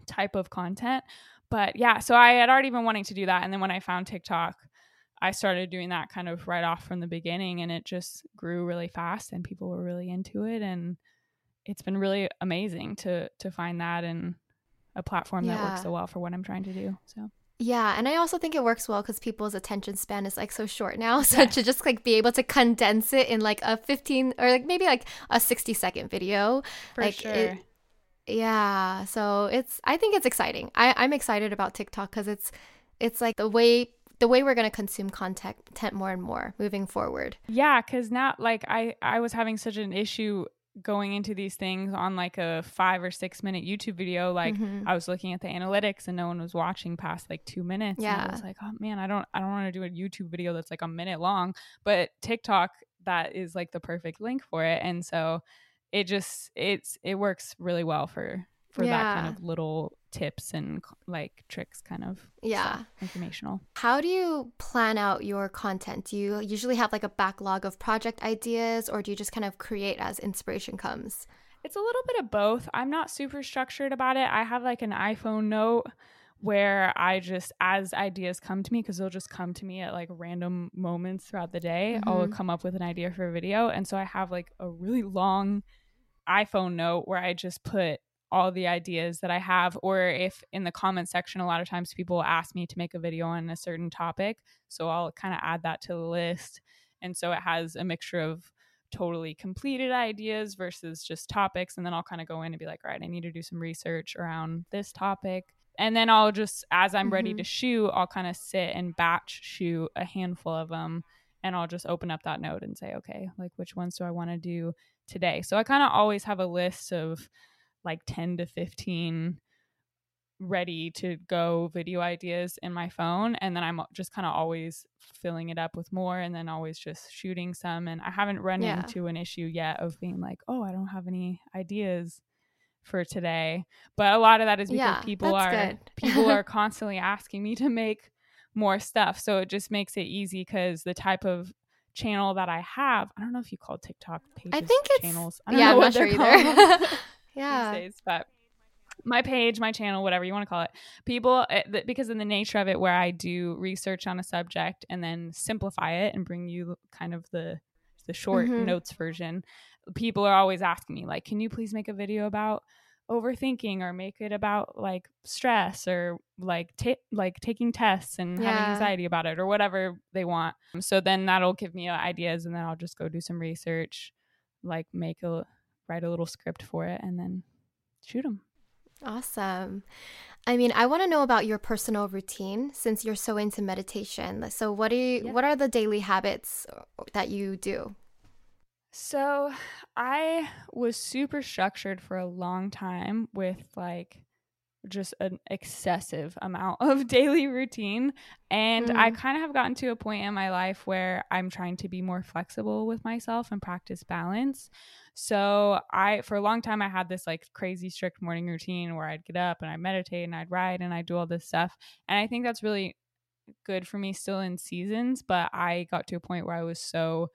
type 0.07 0.35
of 0.35 0.51
content. 0.51 1.05
But 1.51 1.77
yeah, 1.77 1.99
so 1.99 2.15
I 2.15 2.33
had 2.33 2.49
already 2.49 2.71
been 2.71 2.85
wanting 2.85 3.05
to 3.05 3.15
do 3.15 3.27
that. 3.27 3.45
And 3.45 3.53
then 3.53 3.61
when 3.61 3.71
I 3.71 3.81
found 3.81 4.07
TikTok, 4.07 4.57
I 5.21 5.31
started 5.31 5.71
doing 5.71 5.91
that 5.91 6.09
kind 6.09 6.29
of 6.29 6.47
right 6.49 6.65
off 6.65 6.87
from 6.87 7.01
the 7.01 7.07
beginning 7.07 7.63
and 7.63 7.73
it 7.73 7.85
just 7.85 8.27
grew 8.37 8.67
really 8.67 8.89
fast 8.89 9.33
and 9.33 9.45
people 9.45 9.69
were 9.69 9.83
really 9.83 10.11
into 10.11 10.45
it 10.45 10.61
and 10.61 10.97
it's 11.65 11.81
been 11.81 11.97
really 11.97 12.29
amazing 12.41 12.97
to 12.97 13.31
to 13.39 13.51
find 13.51 13.81
that 13.81 14.05
and 14.05 14.35
a 14.97 15.03
platform 15.03 15.45
yeah. 15.45 15.57
that 15.57 15.65
works 15.65 15.83
so 15.83 15.93
well 15.93 16.07
for 16.07 16.19
what 16.19 16.35
I'm 16.35 16.43
trying 16.43 16.65
to 16.65 16.73
do. 16.73 16.99
So 17.07 17.31
yeah, 17.59 17.95
and 17.97 18.09
I 18.09 18.17
also 18.17 18.37
think 18.37 18.55
it 18.55 18.65
works 18.65 18.89
well 18.89 19.01
because 19.01 19.21
people's 19.21 19.55
attention 19.55 19.97
span 19.97 20.27
is 20.27 20.37
like 20.37 20.53
so 20.53 20.67
short 20.67 20.99
now. 20.99 21.23
So 21.35 21.39
yes. 21.39 21.55
to 21.55 21.63
just 21.63 21.87
like 21.87 22.05
be 22.05 22.15
able 22.15 22.33
to 22.33 22.43
condense 22.43 23.13
it 23.13 23.29
in 23.29 23.41
like 23.41 23.61
a 23.63 23.77
15 23.77 24.35
or 24.39 24.51
like 24.51 24.67
maybe 24.67 24.85
like 24.85 25.05
a 25.31 25.41
60 25.41 25.73
second 25.73 26.11
video, 26.11 26.63
for 26.95 27.03
like 27.03 27.15
sure. 27.15 27.33
It, 27.33 27.59
yeah, 28.27 29.05
so 29.05 29.47
it's 29.47 29.81
I 29.85 29.97
think 29.97 30.17
it's 30.17 30.27
exciting. 30.27 30.71
I 30.75 30.95
I'm 30.97 31.13
excited 31.13 31.53
about 31.53 31.75
TikTok 31.75 32.11
because 32.11 32.29
it's 32.29 32.53
it's 33.01 33.21
like 33.21 33.37
the 33.37 33.49
way 33.49 33.91
the 34.21 34.29
way 34.29 34.43
we're 34.43 34.55
going 34.55 34.71
to 34.71 34.75
consume 34.75 35.11
content 35.11 35.57
more 35.93 36.11
and 36.11 36.23
more 36.23 36.55
moving 36.59 36.87
forward. 36.87 37.37
Yeah, 37.49 37.81
cuz 37.83 38.11
now 38.11 38.35
like 38.39 38.65
I 38.69 38.95
I 39.03 39.21
was 39.21 39.33
having 39.33 39.57
such 39.57 39.77
an 39.77 39.93
issue 39.93 40.47
going 40.83 41.13
into 41.13 41.35
these 41.35 41.55
things 41.55 41.95
on 41.95 42.17
like 42.17 42.37
a 42.37 42.61
5 42.65 43.05
or 43.05 43.11
6 43.13 43.43
minute 43.45 43.65
YouTube 43.65 43.95
video 43.95 44.33
like 44.33 44.57
mm-hmm. 44.57 44.89
I 44.89 44.95
was 44.95 45.07
looking 45.07 45.33
at 45.33 45.41
the 45.41 45.47
analytics 45.47 46.09
and 46.09 46.17
no 46.17 46.27
one 46.27 46.43
was 46.43 46.53
watching 46.53 46.97
past 46.97 47.31
like 47.31 47.45
2 47.45 47.63
minutes 47.63 48.03
yeah. 48.03 48.23
and 48.23 48.31
I 48.31 48.35
was 48.35 48.43
like, 48.43 48.57
"Oh 48.63 48.73
man, 48.81 48.99
I 48.99 49.07
don't 49.07 49.27
I 49.35 49.41
don't 49.41 49.51
want 49.51 49.73
to 49.73 49.73
do 49.73 49.85
a 49.85 49.91
YouTube 49.91 50.31
video 50.31 50.53
that's 50.53 50.71
like 50.71 50.83
a 50.83 50.89
minute 50.89 51.21
long." 51.21 51.55
But 51.85 52.11
TikTok 52.23 52.71
that 53.05 53.35
is 53.35 53.55
like 53.55 53.71
the 53.71 53.81
perfect 53.81 54.21
link 54.21 54.43
for 54.43 54.65
it. 54.65 54.81
And 54.83 55.05
so 55.05 55.43
it 55.95 56.09
just 56.09 56.51
it's 56.57 56.99
it 57.05 57.15
works 57.15 57.55
really 57.61 57.85
well 57.85 58.09
for 58.09 58.47
for 58.69 58.85
yeah. 58.85 58.91
that 58.91 59.23
kind 59.23 59.37
of 59.37 59.45
little 59.45 59.97
tips 60.11 60.53
and 60.53 60.83
like 61.07 61.45
tricks 61.49 61.81
kind 61.81 62.03
of 62.03 62.19
yeah 62.43 62.75
stuff, 62.75 62.87
informational 63.01 63.61
how 63.77 64.01
do 64.01 64.09
you 64.09 64.53
plan 64.59 64.99
out 64.99 65.25
your 65.25 65.49
content 65.49 66.05
do 66.07 66.17
you 66.17 66.41
usually 66.41 66.75
have 66.75 66.93
like 66.93 67.05
a 67.05 67.09
backlog 67.09 67.65
of 67.65 67.79
project 67.79 68.23
ideas 68.25 68.89
or 68.89 69.03
do 69.03 69.13
you 69.13 69.17
just 69.17 69.31
kind 69.31 69.45
of 69.45 69.57
create 69.59 69.99
as 70.01 70.19
inspiration 70.19 70.77
comes 70.77 71.29
it's 71.63 71.77
a 71.77 71.81
little 71.81 72.03
bit 72.09 72.19
of 72.19 72.31
both 72.31 72.69
i'm 72.75 72.91
not 72.91 73.09
super 73.09 73.43
structured 73.43 73.93
about 73.93 74.17
it 74.17 74.29
i 74.31 74.43
have 74.43 74.65
like 74.65 74.83
an 74.83 74.91
iphone 74.91 75.45
note 75.45 75.87
where 76.45 76.93
I 76.95 77.21
just, 77.21 77.53
as 77.59 77.95
ideas 77.95 78.39
come 78.39 78.63
to 78.63 78.71
me, 78.71 78.83
because 78.83 78.99
they'll 78.99 79.09
just 79.09 79.31
come 79.31 79.55
to 79.55 79.65
me 79.65 79.81
at 79.81 79.95
like 79.95 80.09
random 80.11 80.71
moments 80.75 81.25
throughout 81.25 81.53
the 81.53 81.61
day, 81.61 81.95
mm-hmm. 81.97 82.07
I'll 82.07 82.29
come 82.29 82.51
up 82.51 82.63
with 82.63 82.77
an 82.77 82.83
idea 82.83 83.11
for 83.11 83.27
a 83.29 83.33
video. 83.33 83.71
And 83.71 83.89
so 83.89 83.97
I 83.97 84.05
have 84.05 84.31
like 84.31 84.53
a 84.61 84.69
really 84.69 85.03
long 85.03 85.63
iPhone 86.29 86.75
note 86.75 87.03
where 87.07 87.19
I 87.23 87.35
just 87.35 87.63
put 87.63 88.01
all 88.33 88.51
the 88.51 88.67
ideas 88.67 89.21
that 89.21 89.31
I 89.31 89.39
have, 89.39 89.79
or 89.83 90.09
if 90.09 90.43
in 90.53 90.65
the 90.65 90.73
comment 90.73 91.09
section, 91.09 91.41
a 91.41 91.47
lot 91.47 91.61
of 91.61 91.69
times 91.69 91.95
people 91.95 92.23
ask 92.23 92.55
me 92.55 92.67
to 92.67 92.79
make 92.79 92.95
a 92.95 92.99
video 92.99 93.27
on 93.27 93.49
a 93.49 93.57
certain 93.57 93.91
topic. 93.91 94.39
So 94.69 94.89
I'll 94.89 95.13
kind 95.13 95.33
of 95.33 95.41
add 95.43 95.63
that 95.63 95.81
to 95.83 95.93
the 95.93 95.99
list. 95.99 96.61
And 97.01 97.17
so 97.17 97.31
it 97.33 97.41
has 97.41 97.77
a 97.77 97.85
mixture 97.85 98.21
of 98.21 98.51
totally 98.91 99.35
completed 99.35 99.93
ideas 99.93 100.55
versus 100.55 101.05
just 101.05 101.29
topics. 101.29 101.77
And 101.77 101.87
then 101.87 101.95
I'll 101.95 102.03
kind 102.03 102.21
of 102.21 102.27
go 102.27 102.43
in 102.43 102.53
and 102.53 102.59
be 102.59 102.67
like, 102.67 102.81
all 102.85 102.91
right, 102.91 103.01
I 103.03 103.07
need 103.07 103.23
to 103.23 103.33
do 103.33 103.43
some 103.43 103.61
research 103.61 104.17
around 104.19 104.65
this 104.73 104.91
topic. 104.91 105.45
And 105.79 105.97
then 105.97 106.09
I'll 106.09 106.33
just, 106.33 106.65
as 106.71 106.95
I'm 106.95 107.07
mm-hmm. 107.07 107.15
ready 107.15 107.35
to 107.35 107.45
shoot, 107.45 107.89
I'll 107.89 108.07
kind 108.07 108.27
of 108.27 108.37
sit 108.37 108.71
and 108.75 108.97
batch 108.97 109.41
shoot 109.43 109.89
a 109.97 110.05
handful 110.05 110.55
of 110.55 110.69
them. 110.69 111.03
And 111.43 111.55
I'll 111.55 111.67
just 111.67 111.87
open 111.87 112.11
up 112.11 112.23
that 112.25 112.41
note 112.41 112.63
and 112.63 112.77
say, 112.77 112.95
okay, 112.95 113.29
like 113.39 113.53
which 113.57 113.77
ones 113.77 113.97
do 113.97 114.05
I 114.05 114.11
want 114.11 114.31
to 114.31 114.39
do 114.39 114.73
today. 115.09 115.43
So 115.43 115.57
I 115.57 115.65
kind 115.65 115.83
of 115.83 115.91
always 115.93 116.25
have 116.25 116.41
a 116.41 116.47
list 116.47 116.93
of 116.93 117.29
like 117.85 118.01
10 118.07 118.39
to 118.39 118.47
15 118.47 119.39
ready 120.41 120.91
to 120.91 121.17
go 121.29 121.71
video 121.73 122.01
ideas 122.01 122.59
in 122.63 122.73
my 122.73 122.89
phone 122.89 123.37
and 123.37 123.57
then 123.57 123.63
I'm 123.63 123.81
just 123.93 124.13
kind 124.13 124.27
of 124.27 124.35
always 124.35 124.85
filling 125.23 125.51
it 125.51 125.59
up 125.59 125.77
with 125.77 125.93
more 125.93 126.19
and 126.19 126.35
then 126.35 126.49
always 126.49 126.79
just 126.79 127.13
shooting 127.13 127.55
some 127.55 127.87
and 127.89 128.01
I 128.01 128.11
haven't 128.11 128.41
run 128.41 128.63
yeah. 128.63 128.79
into 128.81 129.07
an 129.07 129.17
issue 129.17 129.47
yet 129.47 129.81
of 129.81 129.99
being 130.01 130.21
like, 130.21 130.39
"Oh, 130.49 130.63
I 130.63 130.73
don't 130.73 130.89
have 130.89 131.07
any 131.07 131.41
ideas 131.55 132.21
for 132.83 133.05
today." 133.05 133.65
But 133.97 134.13
a 134.13 134.19
lot 134.19 134.41
of 134.41 134.47
that 134.47 134.61
is 134.61 134.71
because 134.71 134.97
yeah, 134.97 135.01
people 135.03 135.35
are 135.35 135.79
people 135.97 136.29
are 136.29 136.43
constantly 136.59 136.99
asking 136.99 137.43
me 137.43 137.55
to 137.57 137.69
make 137.69 138.11
more 138.55 138.79
stuff. 138.79 139.21
So 139.21 139.39
it 139.39 139.49
just 139.49 139.71
makes 139.71 139.97
it 139.97 140.03
easy 140.03 140.45
cuz 140.45 140.83
the 140.83 140.95
type 140.95 141.25
of 141.25 141.53
channel 141.95 142.35
that 142.35 142.49
I 142.49 142.61
have, 142.61 143.11
I 143.17 143.23
don't 143.23 143.33
know 143.33 143.41
if 143.41 143.53
you 143.53 143.59
call 143.59 143.79
TikTok 143.79 144.23
pages 144.37 144.53
I 144.53 144.61
think 144.61 144.87
it's, 144.91 145.01
channels. 145.03 145.41
I 145.47 145.53
don't 145.53 145.61
yeah, 145.61 145.67
know 145.67 145.73
I'm 145.73 145.79
what 145.79 145.95
sure 145.95 146.07
either. 146.07 146.87
yeah. 147.35 147.73
Days, 147.73 148.03
but 148.05 148.27
my 149.05 149.23
page, 149.23 149.61
my 149.61 149.73
channel, 149.73 150.03
whatever 150.03 150.25
you 150.25 150.33
want 150.33 150.43
to 150.43 150.49
call 150.49 150.63
it, 150.63 150.71
people, 151.05 151.47
eh, 151.51 151.63
because 151.87 152.11
in 152.11 152.19
the 152.19 152.25
nature 152.25 152.59
of 152.59 152.69
it, 152.69 152.79
where 152.79 152.95
I 152.95 153.11
do 153.11 153.55
research 153.59 154.07
on 154.07 154.19
a 154.19 154.23
subject 154.23 154.85
and 154.89 155.03
then 155.03 155.33
simplify 155.33 155.93
it 155.93 156.15
and 156.15 156.25
bring 156.25 156.49
you 156.49 156.77
kind 156.91 157.15
of 157.15 157.29
the 157.31 157.61
the 158.07 158.13
short 158.13 158.47
mm-hmm. 158.47 158.67
notes 158.67 158.93
version, 158.93 159.45
people 159.95 160.25
are 160.25 160.35
always 160.35 160.61
asking 160.61 160.95
me 160.95 161.07
like, 161.07 161.25
"Can 161.25 161.41
you 161.41 161.49
please 161.49 161.73
make 161.73 161.89
a 161.89 161.95
video 161.95 162.27
about 162.27 162.65
overthinking 163.11 163.81
or 163.81 163.93
make 163.93 164.17
it 164.21 164.33
about 164.33 164.81
like 164.81 165.09
stress 165.25 165.87
or 165.87 166.19
like 166.39 166.71
like 167.13 167.41
taking 167.41 167.73
tests 167.73 168.19
and 168.19 168.43
yeah. 168.43 168.51
having 168.51 168.73
anxiety 168.75 169.05
about 169.05 169.27
it 169.27 169.39
or 169.39 169.47
whatever 169.47 170.01
they 170.13 170.25
want?" 170.25 170.55
So 170.81 171.01
then 171.01 171.27
that'll 171.27 171.53
give 171.53 171.75
me 171.75 171.89
ideas, 171.89 172.47
and 172.47 172.55
then 172.55 172.63
I'll 172.63 172.77
just 172.77 172.99
go 172.99 173.09
do 173.09 173.21
some 173.21 173.39
research, 173.39 174.13
like 174.63 174.87
make 174.93 175.23
a 175.23 175.45
write 175.89 176.05
a 176.05 176.11
little 176.11 176.27
script 176.27 176.63
for 176.63 176.87
it, 176.87 177.01
and 177.03 177.19
then 177.19 177.43
shoot 178.05 178.23
them. 178.23 178.41
Awesome. 179.03 179.83
I 180.47 180.57
mean, 180.57 180.73
I 180.75 180.87
want 180.87 181.03
to 181.03 181.09
know 181.09 181.23
about 181.23 181.47
your 181.47 181.59
personal 181.59 182.09
routine 182.09 182.71
since 182.73 183.05
you're 183.05 183.15
so 183.15 183.37
into 183.37 183.63
meditation. 183.63 184.51
So, 184.51 184.73
what 184.73 184.89
do 184.89 184.97
you, 184.97 185.27
yeah. 185.27 185.33
what 185.33 185.45
are 185.45 185.57
the 185.57 185.69
daily 185.69 186.01
habits 186.01 186.67
uh, 186.71 186.83
that 187.13 187.29
you 187.29 187.57
do? 187.57 187.95
So, 188.97 189.53
I 189.97 190.49
was 190.73 190.97
super 190.97 191.43
structured 191.43 192.01
for 192.01 192.17
a 192.17 192.29
long 192.29 192.71
time 192.71 193.29
with 193.35 193.65
like 193.75 194.21
just 194.89 195.15
an 195.19 195.41
excessive 195.51 196.39
amount 196.41 196.77
of 196.81 197.09
daily 197.09 197.49
routine. 197.49 198.13
And 198.53 198.87
mm. 198.87 198.97
I 198.97 199.11
kind 199.11 199.37
of 199.37 199.43
have 199.43 199.53
gotten 199.53 199.75
to 199.77 199.89
a 199.89 199.97
point 199.97 200.25
in 200.25 200.33
my 200.33 200.53
life 200.53 200.87
where 200.87 201.25
I'm 201.29 201.51
trying 201.51 201.77
to 201.79 201.89
be 201.89 202.03
more 202.03 202.23
flexible 202.23 202.87
with 202.87 203.05
myself 203.05 203.51
and 203.51 203.61
practice 203.61 204.05
balance. 204.05 204.71
So 205.15 205.81
I 205.93 206.21
for 206.21 206.37
a 206.37 206.41
long 206.41 206.63
time 206.63 206.81
I 206.81 206.89
had 206.89 207.09
this 207.09 207.27
like 207.27 207.49
crazy 207.53 207.91
strict 207.91 208.23
morning 208.23 208.47
routine 208.47 208.95
where 208.95 209.09
I'd 209.09 209.25
get 209.25 209.37
up 209.37 209.59
and 209.61 209.73
I'd 209.73 209.81
meditate 209.81 210.23
and 210.23 210.37
I'd 210.37 210.53
write 210.53 210.83
and 210.83 210.95
I'd 210.95 211.07
do 211.07 211.17
all 211.17 211.27
this 211.27 211.47
stuff. 211.47 211.77
And 212.09 212.17
I 212.17 212.29
think 212.29 212.45
that's 212.45 212.63
really 212.63 212.97
good 213.67 213.89
for 213.89 213.99
me 213.99 214.13
still 214.13 214.39
in 214.39 214.57
seasons, 214.57 215.21
but 215.23 215.51
I 215.53 215.89
got 215.91 216.07
to 216.09 216.17
a 216.17 216.21
point 216.21 216.47
where 216.47 216.57
I 216.57 216.63
was 216.63 216.81
so 216.81 217.31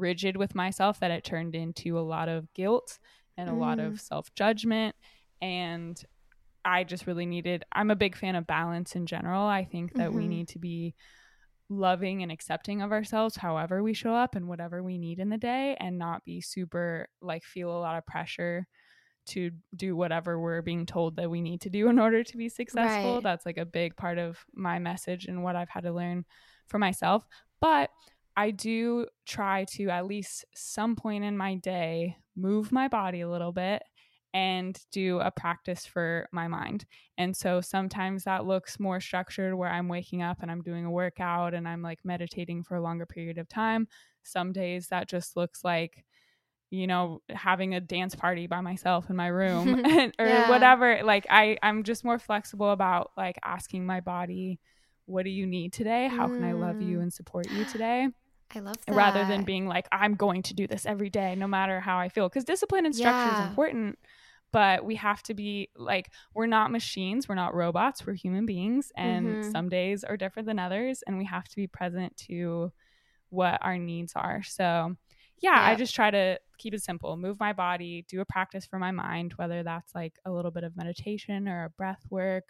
rigid 0.00 0.36
with 0.36 0.54
myself 0.54 1.00
that 1.00 1.10
it 1.10 1.24
turned 1.24 1.54
into 1.54 1.98
a 1.98 2.00
lot 2.00 2.28
of 2.28 2.52
guilt 2.54 2.98
and 3.36 3.48
a 3.48 3.52
mm. 3.52 3.58
lot 3.60 3.78
of 3.78 3.94
mm. 3.94 4.00
self-judgment 4.00 4.94
and 5.40 6.02
I 6.64 6.84
just 6.84 7.06
really 7.06 7.26
needed 7.26 7.64
I'm 7.72 7.90
a 7.90 7.96
big 7.96 8.16
fan 8.16 8.36
of 8.36 8.46
balance 8.46 8.94
in 8.94 9.06
general. 9.06 9.46
I 9.46 9.64
think 9.64 9.94
that 9.94 10.08
mm-hmm. 10.08 10.18
we 10.18 10.28
need 10.28 10.48
to 10.48 10.58
be 10.58 10.94
loving 11.70 12.22
and 12.22 12.32
accepting 12.32 12.82
of 12.82 12.90
ourselves 12.90 13.36
however 13.36 13.80
we 13.82 13.94
show 13.94 14.12
up 14.12 14.34
and 14.34 14.48
whatever 14.48 14.82
we 14.82 14.98
need 14.98 15.20
in 15.20 15.28
the 15.28 15.38
day 15.38 15.76
and 15.78 15.96
not 15.98 16.24
be 16.24 16.40
super 16.40 17.08
like 17.22 17.44
feel 17.44 17.70
a 17.70 17.78
lot 17.78 17.96
of 17.96 18.04
pressure 18.04 18.66
to 19.26 19.50
do 19.76 19.94
whatever 19.94 20.40
we're 20.40 20.62
being 20.62 20.84
told 20.84 21.16
that 21.16 21.30
we 21.30 21.40
need 21.40 21.60
to 21.60 21.70
do 21.70 21.88
in 21.88 21.98
order 21.98 22.24
to 22.24 22.36
be 22.36 22.48
successful. 22.48 23.14
Right. 23.14 23.22
That's 23.22 23.46
like 23.46 23.58
a 23.58 23.64
big 23.64 23.96
part 23.96 24.18
of 24.18 24.44
my 24.52 24.78
message 24.78 25.26
and 25.26 25.42
what 25.42 25.56
I've 25.56 25.68
had 25.68 25.84
to 25.84 25.92
learn 25.92 26.24
for 26.66 26.78
myself. 26.78 27.24
But 27.60 27.90
I 28.36 28.50
do 28.50 29.06
try 29.26 29.64
to 29.72 29.88
at 29.88 30.06
least 30.06 30.44
some 30.54 30.96
point 30.96 31.24
in 31.24 31.36
my 31.36 31.56
day 31.56 32.16
move 32.36 32.72
my 32.72 32.88
body 32.88 33.20
a 33.20 33.28
little 33.30 33.52
bit 33.52 33.82
and 34.32 34.78
do 34.92 35.18
a 35.18 35.30
practice 35.30 35.84
for 35.84 36.28
my 36.32 36.46
mind. 36.46 36.86
And 37.18 37.36
so 37.36 37.60
sometimes 37.60 38.24
that 38.24 38.46
looks 38.46 38.78
more 38.78 39.00
structured 39.00 39.54
where 39.54 39.68
I'm 39.68 39.88
waking 39.88 40.22
up 40.22 40.38
and 40.40 40.50
I'm 40.50 40.62
doing 40.62 40.84
a 40.84 40.90
workout 40.90 41.52
and 41.52 41.66
I'm 41.66 41.82
like 41.82 41.98
meditating 42.04 42.62
for 42.62 42.76
a 42.76 42.82
longer 42.82 43.06
period 43.06 43.38
of 43.38 43.48
time. 43.48 43.88
Some 44.22 44.52
days 44.52 44.88
that 44.88 45.08
just 45.08 45.36
looks 45.36 45.64
like 45.64 46.04
you 46.70 46.86
know 46.86 47.20
having 47.28 47.74
a 47.74 47.80
dance 47.80 48.14
party 48.14 48.46
by 48.46 48.60
myself 48.60 49.10
in 49.10 49.16
my 49.16 49.26
room 49.26 49.84
or 50.18 50.26
yeah. 50.26 50.48
whatever 50.48 51.00
like 51.02 51.26
i 51.28 51.58
i'm 51.62 51.82
just 51.82 52.04
more 52.04 52.18
flexible 52.18 52.70
about 52.70 53.10
like 53.16 53.36
asking 53.44 53.84
my 53.84 54.00
body 54.00 54.60
what 55.10 55.24
do 55.24 55.30
you 55.30 55.46
need 55.46 55.72
today 55.72 56.08
how 56.08 56.26
can 56.26 56.44
i 56.44 56.52
love 56.52 56.80
you 56.80 56.98
mm. 56.98 57.02
and 57.02 57.12
support 57.12 57.50
you 57.50 57.64
today 57.72 58.08
I 58.52 58.58
love 58.58 58.74
that. 58.84 58.96
Rather 58.96 59.24
than 59.26 59.44
being 59.44 59.68
like, 59.68 59.86
I'm 59.92 60.16
going 60.16 60.42
to 60.42 60.54
do 60.54 60.66
this 60.66 60.84
every 60.84 61.08
day, 61.08 61.36
no 61.36 61.46
matter 61.46 61.78
how 61.78 62.00
I 62.00 62.08
feel. 62.08 62.28
Because 62.28 62.42
discipline 62.42 62.84
and 62.84 62.92
structure 62.92 63.32
yeah. 63.32 63.44
is 63.44 63.48
important 63.48 63.96
but 64.52 64.84
we 64.84 64.96
have 64.96 65.22
to 65.22 65.34
be 65.34 65.68
like 65.76 66.10
we're 66.34 66.46
not 66.46 66.70
machines 66.70 67.28
we're 67.28 67.34
not 67.34 67.54
robots 67.54 68.06
we're 68.06 68.14
human 68.14 68.46
beings 68.46 68.92
and 68.96 69.26
mm-hmm. 69.26 69.50
some 69.50 69.68
days 69.68 70.04
are 70.04 70.16
different 70.16 70.46
than 70.46 70.58
others 70.58 71.02
and 71.06 71.18
we 71.18 71.24
have 71.24 71.48
to 71.48 71.56
be 71.56 71.66
present 71.66 72.16
to 72.16 72.72
what 73.30 73.58
our 73.62 73.78
needs 73.78 74.12
are 74.16 74.42
so 74.42 74.94
yeah, 75.38 75.56
i 75.56 75.74
just 75.74 75.94
try 75.94 76.10
to 76.10 76.38
keep 76.58 76.74
it 76.74 76.82
simple 76.82 77.16
move 77.16 77.40
my 77.40 77.52
body 77.52 78.04
do 78.08 78.20
a 78.20 78.24
practice 78.24 78.66
for 78.66 78.78
my 78.78 78.90
mind 78.90 79.32
whether 79.36 79.62
that's 79.62 79.94
like 79.94 80.18
a 80.24 80.30
little 80.30 80.50
bit 80.50 80.64
of 80.64 80.76
meditation 80.76 81.48
or 81.48 81.64
a 81.64 81.70
breath 81.70 82.04
work 82.10 82.44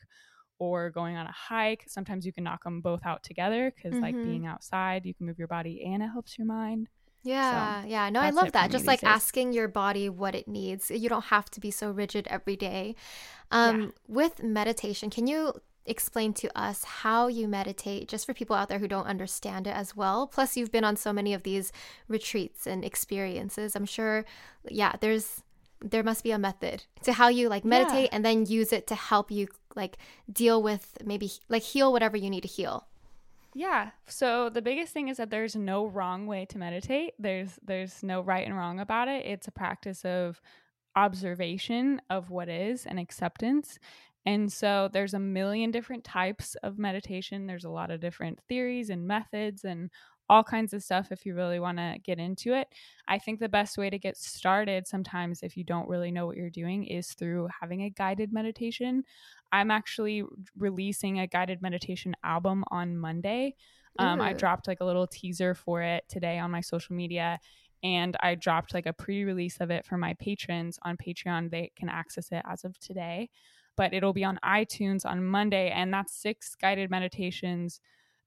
or 0.61 0.90
going 0.90 1.16
on 1.16 1.27
a 1.27 1.33
hike 1.33 1.85
sometimes 1.88 2.25
you 2.25 2.33
can 2.33 2.44
knock 2.44 2.62
them 2.62 2.81
both 2.81 3.05
out 3.05 3.25
together 3.25 3.73
because 3.75 3.94
mm-hmm. 3.94 4.03
like 4.03 4.14
being 4.14 4.46
outside 4.46 5.05
you 5.05 5.14
can 5.14 5.27
move 5.27 5.38
your 5.38 5.49
body 5.49 5.83
and 5.85 6.03
it 6.03 6.09
helps 6.09 6.38
your 6.38 6.46
mind 6.46 6.88
yeah, 7.23 7.83
so 7.83 7.88
yeah. 7.88 8.11
No, 8.11 8.20
I 8.20 8.31
love 8.31 8.53
that. 8.53 8.70
Just 8.70 8.87
like 8.87 9.05
asking 9.05 9.53
your 9.53 9.68
body 9.68 10.09
what 10.09 10.35
it 10.35 10.49
needs. 10.49 10.90
You 10.90 11.09
don't 11.09 11.27
have 11.27 11.51
to 11.51 11.61
be 11.61 11.70
so 11.70 11.90
rigid 11.90 12.27
every 12.31 12.57
day. 12.57 12.94
Um, 13.51 13.81
yeah. 13.81 13.88
With 14.09 14.42
meditation, 14.42 15.11
can 15.11 15.27
you 15.27 15.53
explain 15.87 16.33
to 16.33 16.59
us 16.59 16.85
how 16.85 17.27
you 17.27 17.49
meditate 17.49 18.09
just 18.09 18.25
for 18.25 18.33
people 18.33 18.55
out 18.55 18.68
there 18.68 18.79
who 18.79 18.88
don't 18.88 19.07
understand 19.07 19.66
it 19.66 19.75
as 19.75 19.94
well? 19.94 20.27
Plus, 20.27 20.57
you've 20.57 20.73
been 20.73 20.85
on 20.85 20.96
so 20.96 21.12
many 21.12 21.35
of 21.35 21.42
these 21.42 21.73
retreats 22.09 22.66
and 22.66 22.85
experiences. 22.85 23.77
I'm 23.77 23.87
sure, 23.87 24.25
yeah, 24.68 24.94
there's 25.01 25.42
there 25.83 26.03
must 26.03 26.23
be 26.23 26.31
a 26.31 26.38
method 26.38 26.85
to 27.03 27.12
how 27.14 27.29
you 27.29 27.49
like 27.49 27.64
meditate 27.64 28.05
yeah. 28.05 28.09
and 28.12 28.25
then 28.25 28.44
use 28.44 28.70
it 28.70 28.87
to 28.87 28.94
help 28.94 29.31
you 29.31 29.49
like 29.76 29.98
deal 30.33 30.62
with 30.62 30.98
maybe 31.04 31.30
like 31.48 31.62
heal 31.62 31.92
whatever 31.92 32.16
you 32.16 32.30
need 32.30 32.42
to 32.42 32.48
heal. 32.48 32.87
Yeah. 33.54 33.90
So 34.06 34.48
the 34.48 34.62
biggest 34.62 34.92
thing 34.92 35.09
is 35.09 35.16
that 35.16 35.30
there's 35.30 35.56
no 35.56 35.87
wrong 35.87 36.26
way 36.26 36.44
to 36.46 36.59
meditate. 36.59 37.14
There's 37.18 37.59
there's 37.64 38.02
no 38.02 38.20
right 38.20 38.46
and 38.46 38.56
wrong 38.56 38.78
about 38.78 39.09
it. 39.09 39.26
It's 39.26 39.48
a 39.48 39.52
practice 39.52 40.04
of 40.04 40.40
observation 40.96 42.00
of 42.11 42.30
what 42.30 42.48
is 42.48 42.87
and 42.87 42.98
acceptance. 42.98 43.78
And 44.26 44.52
so 44.52 44.88
there's 44.92 45.14
a 45.14 45.18
million 45.18 45.70
different 45.70 46.04
types 46.04 46.54
of 46.62 46.78
meditation. 46.78 47.46
There's 47.46 47.64
a 47.64 47.70
lot 47.70 47.90
of 47.90 48.00
different 48.00 48.38
theories 48.48 48.90
and 48.90 49.06
methods 49.06 49.64
and 49.64 49.90
all 50.31 50.45
kinds 50.45 50.73
of 50.73 50.81
stuff 50.81 51.11
if 51.11 51.27
you 51.27 51.35
really 51.35 51.59
want 51.59 51.77
to 51.77 51.97
get 52.05 52.21
into 52.21 52.55
it. 52.55 52.69
I 53.09 53.19
think 53.19 53.40
the 53.40 53.49
best 53.49 53.77
way 53.77 53.90
to 53.90 53.99
get 53.99 54.16
started 54.16 54.87
sometimes 54.87 55.43
if 55.43 55.57
you 55.57 55.64
don't 55.64 55.88
really 55.88 56.12
know 56.12 56.25
what 56.25 56.37
you're 56.37 56.51
doing 56.51 56.85
is 56.85 57.09
through 57.14 57.49
having 57.61 57.83
a 57.83 57.90
guided 57.90 58.33
meditation. 58.33 59.03
I'm 59.51 59.73
actually 59.73 60.23
releasing 60.57 61.19
a 61.19 61.27
guided 61.27 61.61
meditation 61.61 62.14
album 62.23 62.62
on 62.71 62.97
Monday. 62.97 63.57
Um, 63.99 64.21
I 64.21 64.33
dropped 64.33 64.69
like 64.69 64.79
a 64.81 64.85
little 64.85 65.09
teaser 65.09 65.53
for 65.53 65.83
it 65.83 66.05
today 66.09 66.38
on 66.38 66.53
my 66.53 66.61
social 66.61 66.95
media 66.95 67.40
and 67.83 68.16
I 68.21 68.37
dropped 68.37 68.73
like 68.73 68.87
a 68.87 68.93
pre 68.93 69.25
release 69.25 69.57
of 69.59 69.73
it 69.73 69.85
for 69.85 69.99
my 69.99 70.14
patrons 70.14 70.79
on 70.83 70.97
Patreon. 70.97 71.51
They 71.51 71.73
can 71.75 71.88
access 71.88 72.31
it 72.31 72.43
as 72.49 72.64
of 72.64 72.79
today, 72.79 73.31
but 73.77 73.93
it'll 73.93 74.12
be 74.12 74.25
on 74.25 74.38
iTunes 74.45 75.05
on 75.05 75.25
Monday. 75.25 75.71
And 75.71 75.93
that's 75.93 76.14
six 76.14 76.55
guided 76.55 76.88
meditations 76.88 77.81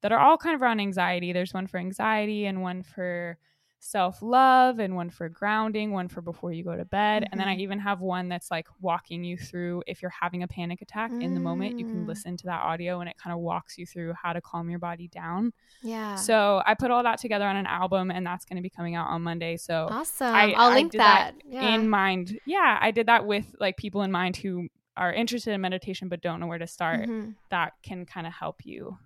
that 0.03 0.11
are 0.11 0.19
all 0.19 0.37
kind 0.37 0.53
of 0.53 0.61
around 0.61 0.81
anxiety. 0.81 1.33
There's 1.33 1.53
one 1.53 1.65
for 1.65 1.79
anxiety 1.79 2.45
and 2.45 2.61
one 2.61 2.83
for 2.83 3.37
self 3.79 4.21
love 4.21 4.79
and 4.79 4.95
one 4.95 5.09
for 5.09 5.29
grounding, 5.29 5.91
one 5.91 6.09
for 6.09 6.21
before 6.21 6.51
you 6.51 6.63
go 6.63 6.75
to 6.75 6.85
bed. 6.85 7.23
Mm-hmm. 7.23 7.31
And 7.31 7.39
then 7.39 7.47
I 7.47 7.53
mm-hmm. 7.53 7.61
even 7.61 7.79
have 7.79 8.01
one 8.01 8.27
that's 8.29 8.51
like 8.51 8.67
walking 8.81 9.23
you 9.23 9.37
through 9.37 9.83
if 9.87 10.01
you're 10.01 10.11
having 10.21 10.43
a 10.43 10.47
panic 10.47 10.81
attack 10.81 11.11
mm. 11.11 11.21
in 11.21 11.33
the 11.33 11.39
moment, 11.39 11.79
you 11.79 11.85
can 11.85 12.03
mm. 12.03 12.07
listen 12.07 12.37
to 12.37 12.45
that 12.45 12.61
audio 12.61 12.99
and 12.99 13.09
it 13.09 13.17
kind 13.17 13.33
of 13.33 13.39
walks 13.39 13.77
you 13.77 13.85
through 13.85 14.13
how 14.13 14.33
to 14.33 14.41
calm 14.41 14.69
your 14.69 14.79
body 14.79 15.07
down. 15.07 15.53
Yeah. 15.81 16.15
So 16.15 16.61
I 16.65 16.75
put 16.75 16.91
all 16.91 17.03
that 17.03 17.19
together 17.19 17.45
on 17.45 17.55
an 17.55 17.65
album 17.65 18.11
and 18.11 18.25
that's 18.25 18.45
going 18.45 18.57
to 18.57 18.63
be 18.63 18.69
coming 18.69 18.95
out 18.95 19.07
on 19.07 19.21
Monday. 19.21 19.57
So 19.57 19.87
awesome. 19.89 20.33
I, 20.33 20.47
will 20.47 20.73
link 20.73 20.93
that, 20.93 21.35
that 21.37 21.41
yeah. 21.45 21.75
in 21.75 21.89
mind. 21.89 22.39
Yeah. 22.45 22.77
I 22.81 22.91
did 22.91 23.07
that 23.07 23.25
with 23.25 23.53
like 23.59 23.77
people 23.77 24.01
in 24.01 24.11
mind 24.11 24.37
who 24.37 24.67
are 24.95 25.11
interested 25.11 25.53
in 25.53 25.61
meditation 25.61 26.07
but 26.07 26.21
don't 26.21 26.39
know 26.39 26.47
where 26.47 26.57
to 26.57 26.67
start. 26.67 27.01
Mm-hmm. 27.01 27.31
That 27.51 27.73
can 27.83 28.05
kind 28.05 28.27
of 28.27 28.33
help 28.33 28.65
you 28.65 28.97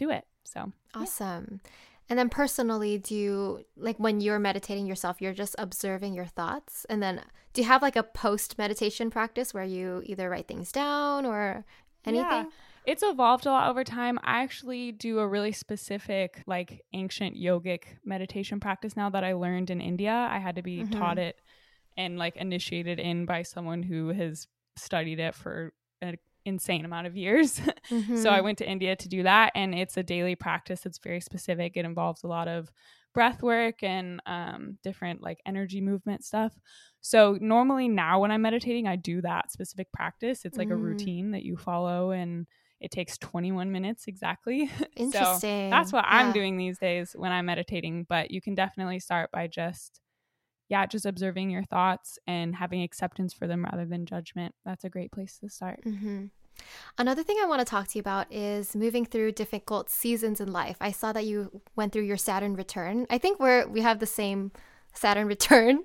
do 0.00 0.10
it. 0.10 0.24
So 0.44 0.72
awesome. 0.94 1.60
Yeah. 1.64 1.70
And 2.08 2.18
then 2.18 2.28
personally, 2.28 2.98
do 2.98 3.14
you 3.14 3.64
like 3.76 3.98
when 3.98 4.20
you're 4.20 4.40
meditating 4.40 4.86
yourself, 4.86 5.20
you're 5.20 5.32
just 5.32 5.54
observing 5.58 6.14
your 6.14 6.24
thoughts? 6.24 6.84
And 6.90 7.00
then 7.00 7.22
do 7.52 7.62
you 7.62 7.68
have 7.68 7.82
like 7.82 7.94
a 7.94 8.02
post 8.02 8.58
meditation 8.58 9.10
practice 9.10 9.54
where 9.54 9.64
you 9.64 10.02
either 10.06 10.28
write 10.28 10.48
things 10.48 10.72
down 10.72 11.24
or 11.24 11.64
anything? 12.04 12.24
Yeah. 12.26 12.44
It's 12.86 13.04
evolved 13.04 13.46
a 13.46 13.50
lot 13.50 13.70
over 13.70 13.84
time. 13.84 14.18
I 14.24 14.42
actually 14.42 14.90
do 14.90 15.20
a 15.20 15.28
really 15.28 15.52
specific, 15.52 16.42
like 16.46 16.82
ancient 16.94 17.36
yogic 17.36 17.82
meditation 18.04 18.58
practice 18.58 18.96
now 18.96 19.10
that 19.10 19.22
I 19.22 19.34
learned 19.34 19.70
in 19.70 19.80
India. 19.80 20.28
I 20.30 20.38
had 20.38 20.56
to 20.56 20.62
be 20.62 20.78
mm-hmm. 20.78 20.98
taught 20.98 21.18
it 21.18 21.36
and 21.96 22.18
like 22.18 22.36
initiated 22.36 22.98
in 22.98 23.26
by 23.26 23.42
someone 23.42 23.82
who 23.82 24.08
has 24.08 24.48
studied 24.76 25.20
it 25.20 25.34
for 25.34 25.72
an 26.00 26.16
insane 26.44 26.84
amount 26.84 27.06
of 27.06 27.16
years. 27.16 27.60
Mm-hmm. 27.90 28.16
so 28.22 28.30
I 28.30 28.36
mm-hmm. 28.36 28.44
went 28.44 28.58
to 28.58 28.68
India 28.68 28.96
to 28.96 29.08
do 29.08 29.22
that. 29.22 29.52
And 29.54 29.74
it's 29.74 29.96
a 29.96 30.02
daily 30.02 30.34
practice. 30.34 30.86
It's 30.86 30.98
very 30.98 31.20
specific. 31.20 31.76
It 31.76 31.84
involves 31.84 32.22
a 32.22 32.28
lot 32.28 32.48
of 32.48 32.70
breath 33.12 33.42
work 33.42 33.82
and 33.82 34.20
um, 34.26 34.78
different 34.82 35.22
like 35.22 35.40
energy 35.46 35.80
movement 35.80 36.24
stuff. 36.24 36.52
So 37.00 37.38
normally 37.40 37.88
now 37.88 38.20
when 38.20 38.30
I'm 38.30 38.42
meditating, 38.42 38.86
I 38.86 38.96
do 38.96 39.20
that 39.22 39.50
specific 39.50 39.90
practice. 39.92 40.44
It's 40.44 40.58
like 40.58 40.68
mm. 40.68 40.72
a 40.72 40.76
routine 40.76 41.32
that 41.32 41.42
you 41.42 41.56
follow 41.56 42.10
and 42.10 42.46
it 42.80 42.90
takes 42.90 43.18
21 43.18 43.70
minutes 43.72 44.04
exactly. 44.06 44.70
Interesting. 44.96 45.70
so 45.70 45.70
that's 45.70 45.92
what 45.92 46.04
yeah. 46.08 46.18
I'm 46.18 46.32
doing 46.32 46.56
these 46.56 46.78
days 46.78 47.12
when 47.14 47.32
I'm 47.32 47.46
meditating. 47.46 48.06
But 48.08 48.30
you 48.30 48.40
can 48.40 48.54
definitely 48.54 49.00
start 49.00 49.30
by 49.30 49.46
just, 49.48 50.00
yeah, 50.70 50.86
just 50.86 51.04
observing 51.04 51.50
your 51.50 51.64
thoughts 51.64 52.18
and 52.26 52.54
having 52.54 52.82
acceptance 52.82 53.34
for 53.34 53.46
them 53.48 53.64
rather 53.64 53.84
than 53.84 54.06
judgment. 54.06 54.54
That's 54.64 54.84
a 54.84 54.88
great 54.88 55.10
place 55.10 55.36
to 55.40 55.48
start. 55.50 55.80
Mm-hmm. 55.84 56.26
Another 56.96 57.24
thing 57.24 57.38
I 57.42 57.46
want 57.46 57.60
to 57.60 57.64
talk 57.64 57.88
to 57.88 57.98
you 57.98 58.00
about 58.00 58.32
is 58.32 58.76
moving 58.76 59.04
through 59.04 59.32
difficult 59.32 59.90
seasons 59.90 60.40
in 60.40 60.52
life. 60.52 60.76
I 60.80 60.92
saw 60.92 61.12
that 61.12 61.26
you 61.26 61.60
went 61.74 61.92
through 61.92 62.02
your 62.02 62.16
Saturn 62.16 62.54
return. 62.54 63.06
I 63.10 63.18
think 63.18 63.40
we're 63.40 63.66
we 63.66 63.80
have 63.80 63.98
the 63.98 64.06
same 64.06 64.52
Saturn 64.94 65.26
return, 65.34 65.82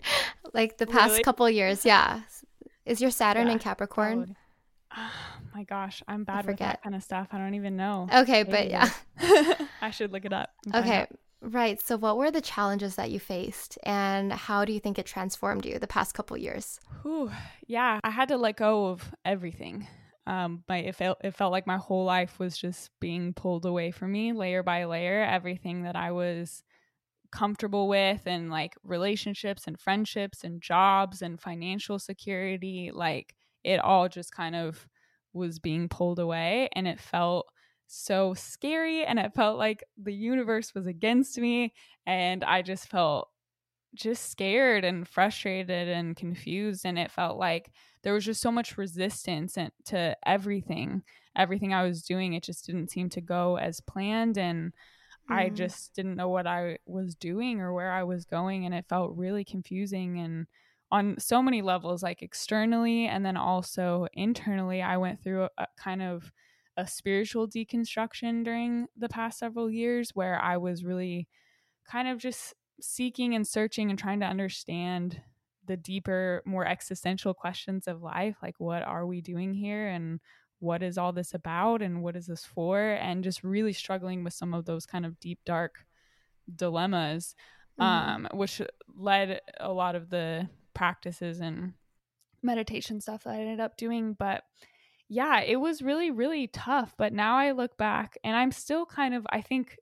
like 0.54 0.78
the 0.78 0.86
past 0.86 1.12
really? 1.12 1.24
couple 1.24 1.50
years. 1.50 1.84
Yeah, 1.84 2.22
is 2.86 3.02
your 3.02 3.12
Saturn 3.12 3.48
yeah, 3.48 3.54
in 3.54 3.60
Capricorn? 3.60 4.36
Oh 4.96 5.12
my 5.56 5.64
gosh, 5.64 6.04
I'm 6.08 6.26
bad 6.26 6.46
with 6.46 6.60
that 6.60 6.84
kind 6.84 6.96
of 6.96 7.02
stuff. 7.02 7.30
I 7.32 7.40
don't 7.40 7.56
even 7.56 7.76
know. 7.76 8.08
Okay, 8.14 8.44
Maybe. 8.44 8.52
but 8.52 8.70
yeah, 8.70 8.90
I 9.82 9.90
should 9.90 10.12
look 10.12 10.26
it 10.26 10.34
up. 10.34 10.50
Okay, 10.74 11.08
right. 11.46 11.82
So, 11.82 11.98
what 11.98 12.18
were 12.18 12.32
the 12.32 12.42
challenges 12.42 12.96
that 12.96 13.12
you 13.12 13.20
faced, 13.20 13.78
and 13.84 14.32
how 14.32 14.66
do 14.66 14.74
you 14.74 14.80
think 14.80 15.00
it 15.00 15.06
transformed 15.06 15.66
you 15.66 15.80
the 15.80 15.88
past 15.88 16.14
couple 16.14 16.38
years? 16.38 16.80
Whew, 17.02 17.32
yeah, 17.68 18.00
I 18.04 18.10
had 18.10 18.30
to 18.30 18.38
let 18.38 18.58
go 18.58 18.88
of 18.88 19.14
everything. 19.24 19.88
Um, 20.28 20.64
my 20.68 20.78
it 20.78 20.96
felt 20.96 21.20
it 21.24 21.36
felt 21.36 21.52
like 21.52 21.68
my 21.68 21.78
whole 21.78 22.06
life 22.06 22.40
was 22.40 22.58
just 22.58 22.90
being 23.00 23.34
pulled 23.34 23.66
away 23.66 23.92
from 23.92 24.12
me, 24.12 24.34
layer 24.34 24.64
by 24.64 24.86
layer. 24.86 25.24
Everything 25.24 25.84
that 25.84 25.96
I 25.96 26.12
was 26.12 26.64
comfortable 27.32 27.88
with 27.88 28.22
and 28.26 28.50
like 28.50 28.76
relationships 28.84 29.68
and 29.68 29.80
friendships 29.80 30.44
and 30.44 30.62
jobs 30.62 31.22
and 31.22 31.42
financial 31.42 32.00
security 32.00 32.92
like 32.94 33.36
it 33.64 33.80
all 33.80 34.08
just 34.08 34.32
kind 34.34 34.56
of 34.56 34.88
was 35.34 35.60
being 35.60 35.90
pulled 35.90 36.20
away 36.20 36.70
and 36.74 36.88
it 36.88 37.00
felt 37.00 37.48
so 37.88 38.34
scary 38.34 39.06
and 39.06 39.20
it 39.20 39.34
felt 39.34 39.58
like 39.58 39.84
the 40.02 40.14
universe 40.14 40.74
was 40.74 40.88
against 40.88 41.38
me 41.38 41.74
and 42.06 42.44
I 42.44 42.62
just 42.62 42.88
felt 42.90 43.30
just 43.94 44.30
scared 44.30 44.84
and 44.84 45.08
frustrated 45.08 45.88
and 45.88 46.16
confused 46.16 46.86
and 46.86 47.00
it 47.00 47.12
felt 47.12 47.38
like 47.38 47.72
there 48.04 48.14
was 48.14 48.26
just 48.26 48.42
so 48.42 48.52
much 48.52 48.78
resistance 48.78 49.58
to 49.86 50.18
everything 50.26 51.02
everything 51.36 51.74
I 51.74 51.84
was 51.84 52.02
doing 52.02 52.34
it 52.34 52.44
just 52.44 52.66
didn't 52.66 52.92
seem 52.92 53.10
to 53.10 53.22
go 53.22 53.58
as 53.58 53.80
planned 53.82 54.38
and 54.38 54.74
mm. 55.30 55.36
I 55.36 55.50
just 55.50 55.94
didn't 55.96 56.18
know 56.18 56.30
what 56.30 56.48
I 56.48 56.80
was 56.86 57.16
doing 57.16 57.62
or 57.62 57.74
where 57.74 57.92
I 57.92 58.04
was 58.04 58.26
going 58.26 58.66
and 58.66 58.74
it 58.74 58.86
felt 58.90 59.16
really 59.16 59.46
confusing 59.46 60.20
and 60.20 60.48
on 60.92 61.16
so 61.20 61.42
many 61.42 61.62
levels, 61.62 62.04
like 62.04 62.22
externally 62.22 63.08
and 63.08 63.26
then 63.26 63.38
also 63.38 64.08
internally. 64.14 64.82
I 64.82 64.98
went 64.98 65.22
through 65.22 65.44
a, 65.44 65.50
a 65.58 65.68
kind 65.78 66.02
of 66.02 66.32
a 66.78 66.88
spiritual 66.88 67.48
deconstruction 67.48 68.44
during 68.44 68.88
the 68.98 69.10
past 69.10 69.40
several 69.40 69.70
years 69.70 70.12
where 70.14 70.40
I 70.42 70.58
was 70.58 70.84
really 70.84 71.28
kind 71.90 72.08
of 72.08 72.18
just 72.18 72.54
seeking 72.82 73.36
and 73.36 73.48
searching 73.48 73.90
and 73.90 73.98
trying 73.98 74.20
to 74.20 74.26
understand 74.26 75.22
the 75.66 75.78
deeper, 75.78 76.44
more 76.46 76.66
existential 76.66 77.34
questions 77.34 77.88
of 77.88 78.04
life 78.04 78.38
like, 78.42 78.56
what 78.60 78.84
are 78.84 79.06
we 79.06 79.22
doing 79.22 79.54
here? 79.54 79.88
And 79.88 80.20
what 80.60 80.84
is 80.84 80.98
all 80.98 81.14
this 81.14 81.34
about? 81.34 81.82
And 81.82 82.04
what 82.04 82.16
is 82.16 82.28
this 82.28 82.46
for? 82.46 82.80
And 82.80 83.24
just 83.24 83.44
really 83.44 83.74
struggling 83.74 84.24
with 84.24 84.34
some 84.34 84.54
of 84.54 84.66
those 84.66 84.86
kind 84.86 85.06
of 85.06 85.20
deep, 85.20 85.40
dark 85.46 85.86
dilemmas, 86.54 87.36
mm-hmm. 87.80 88.26
um, 88.26 88.28
which 88.34 88.62
led 88.96 89.42
a 89.60 89.72
lot 89.72 89.96
of 89.96 90.10
the 90.10 90.50
practices 90.74 91.40
and 91.40 91.74
meditation 92.44 93.02
stuff 93.02 93.24
that 93.24 93.32
I 93.32 93.40
ended 93.40 93.60
up 93.60 93.78
doing. 93.78 94.16
But 94.18 94.44
yeah, 95.08 95.42
it 95.42 95.58
was 95.58 95.82
really, 95.82 96.12
really 96.12 96.48
tough. 96.48 96.94
But 96.98 97.14
now 97.14 97.38
I 97.38 97.52
look 97.52 97.78
back 97.78 98.18
and 98.24 98.36
I'm 98.36 98.52
still 98.52 98.86
kind 98.86 99.14
of, 99.14 99.26
I 99.30 99.42
think, 99.42 99.78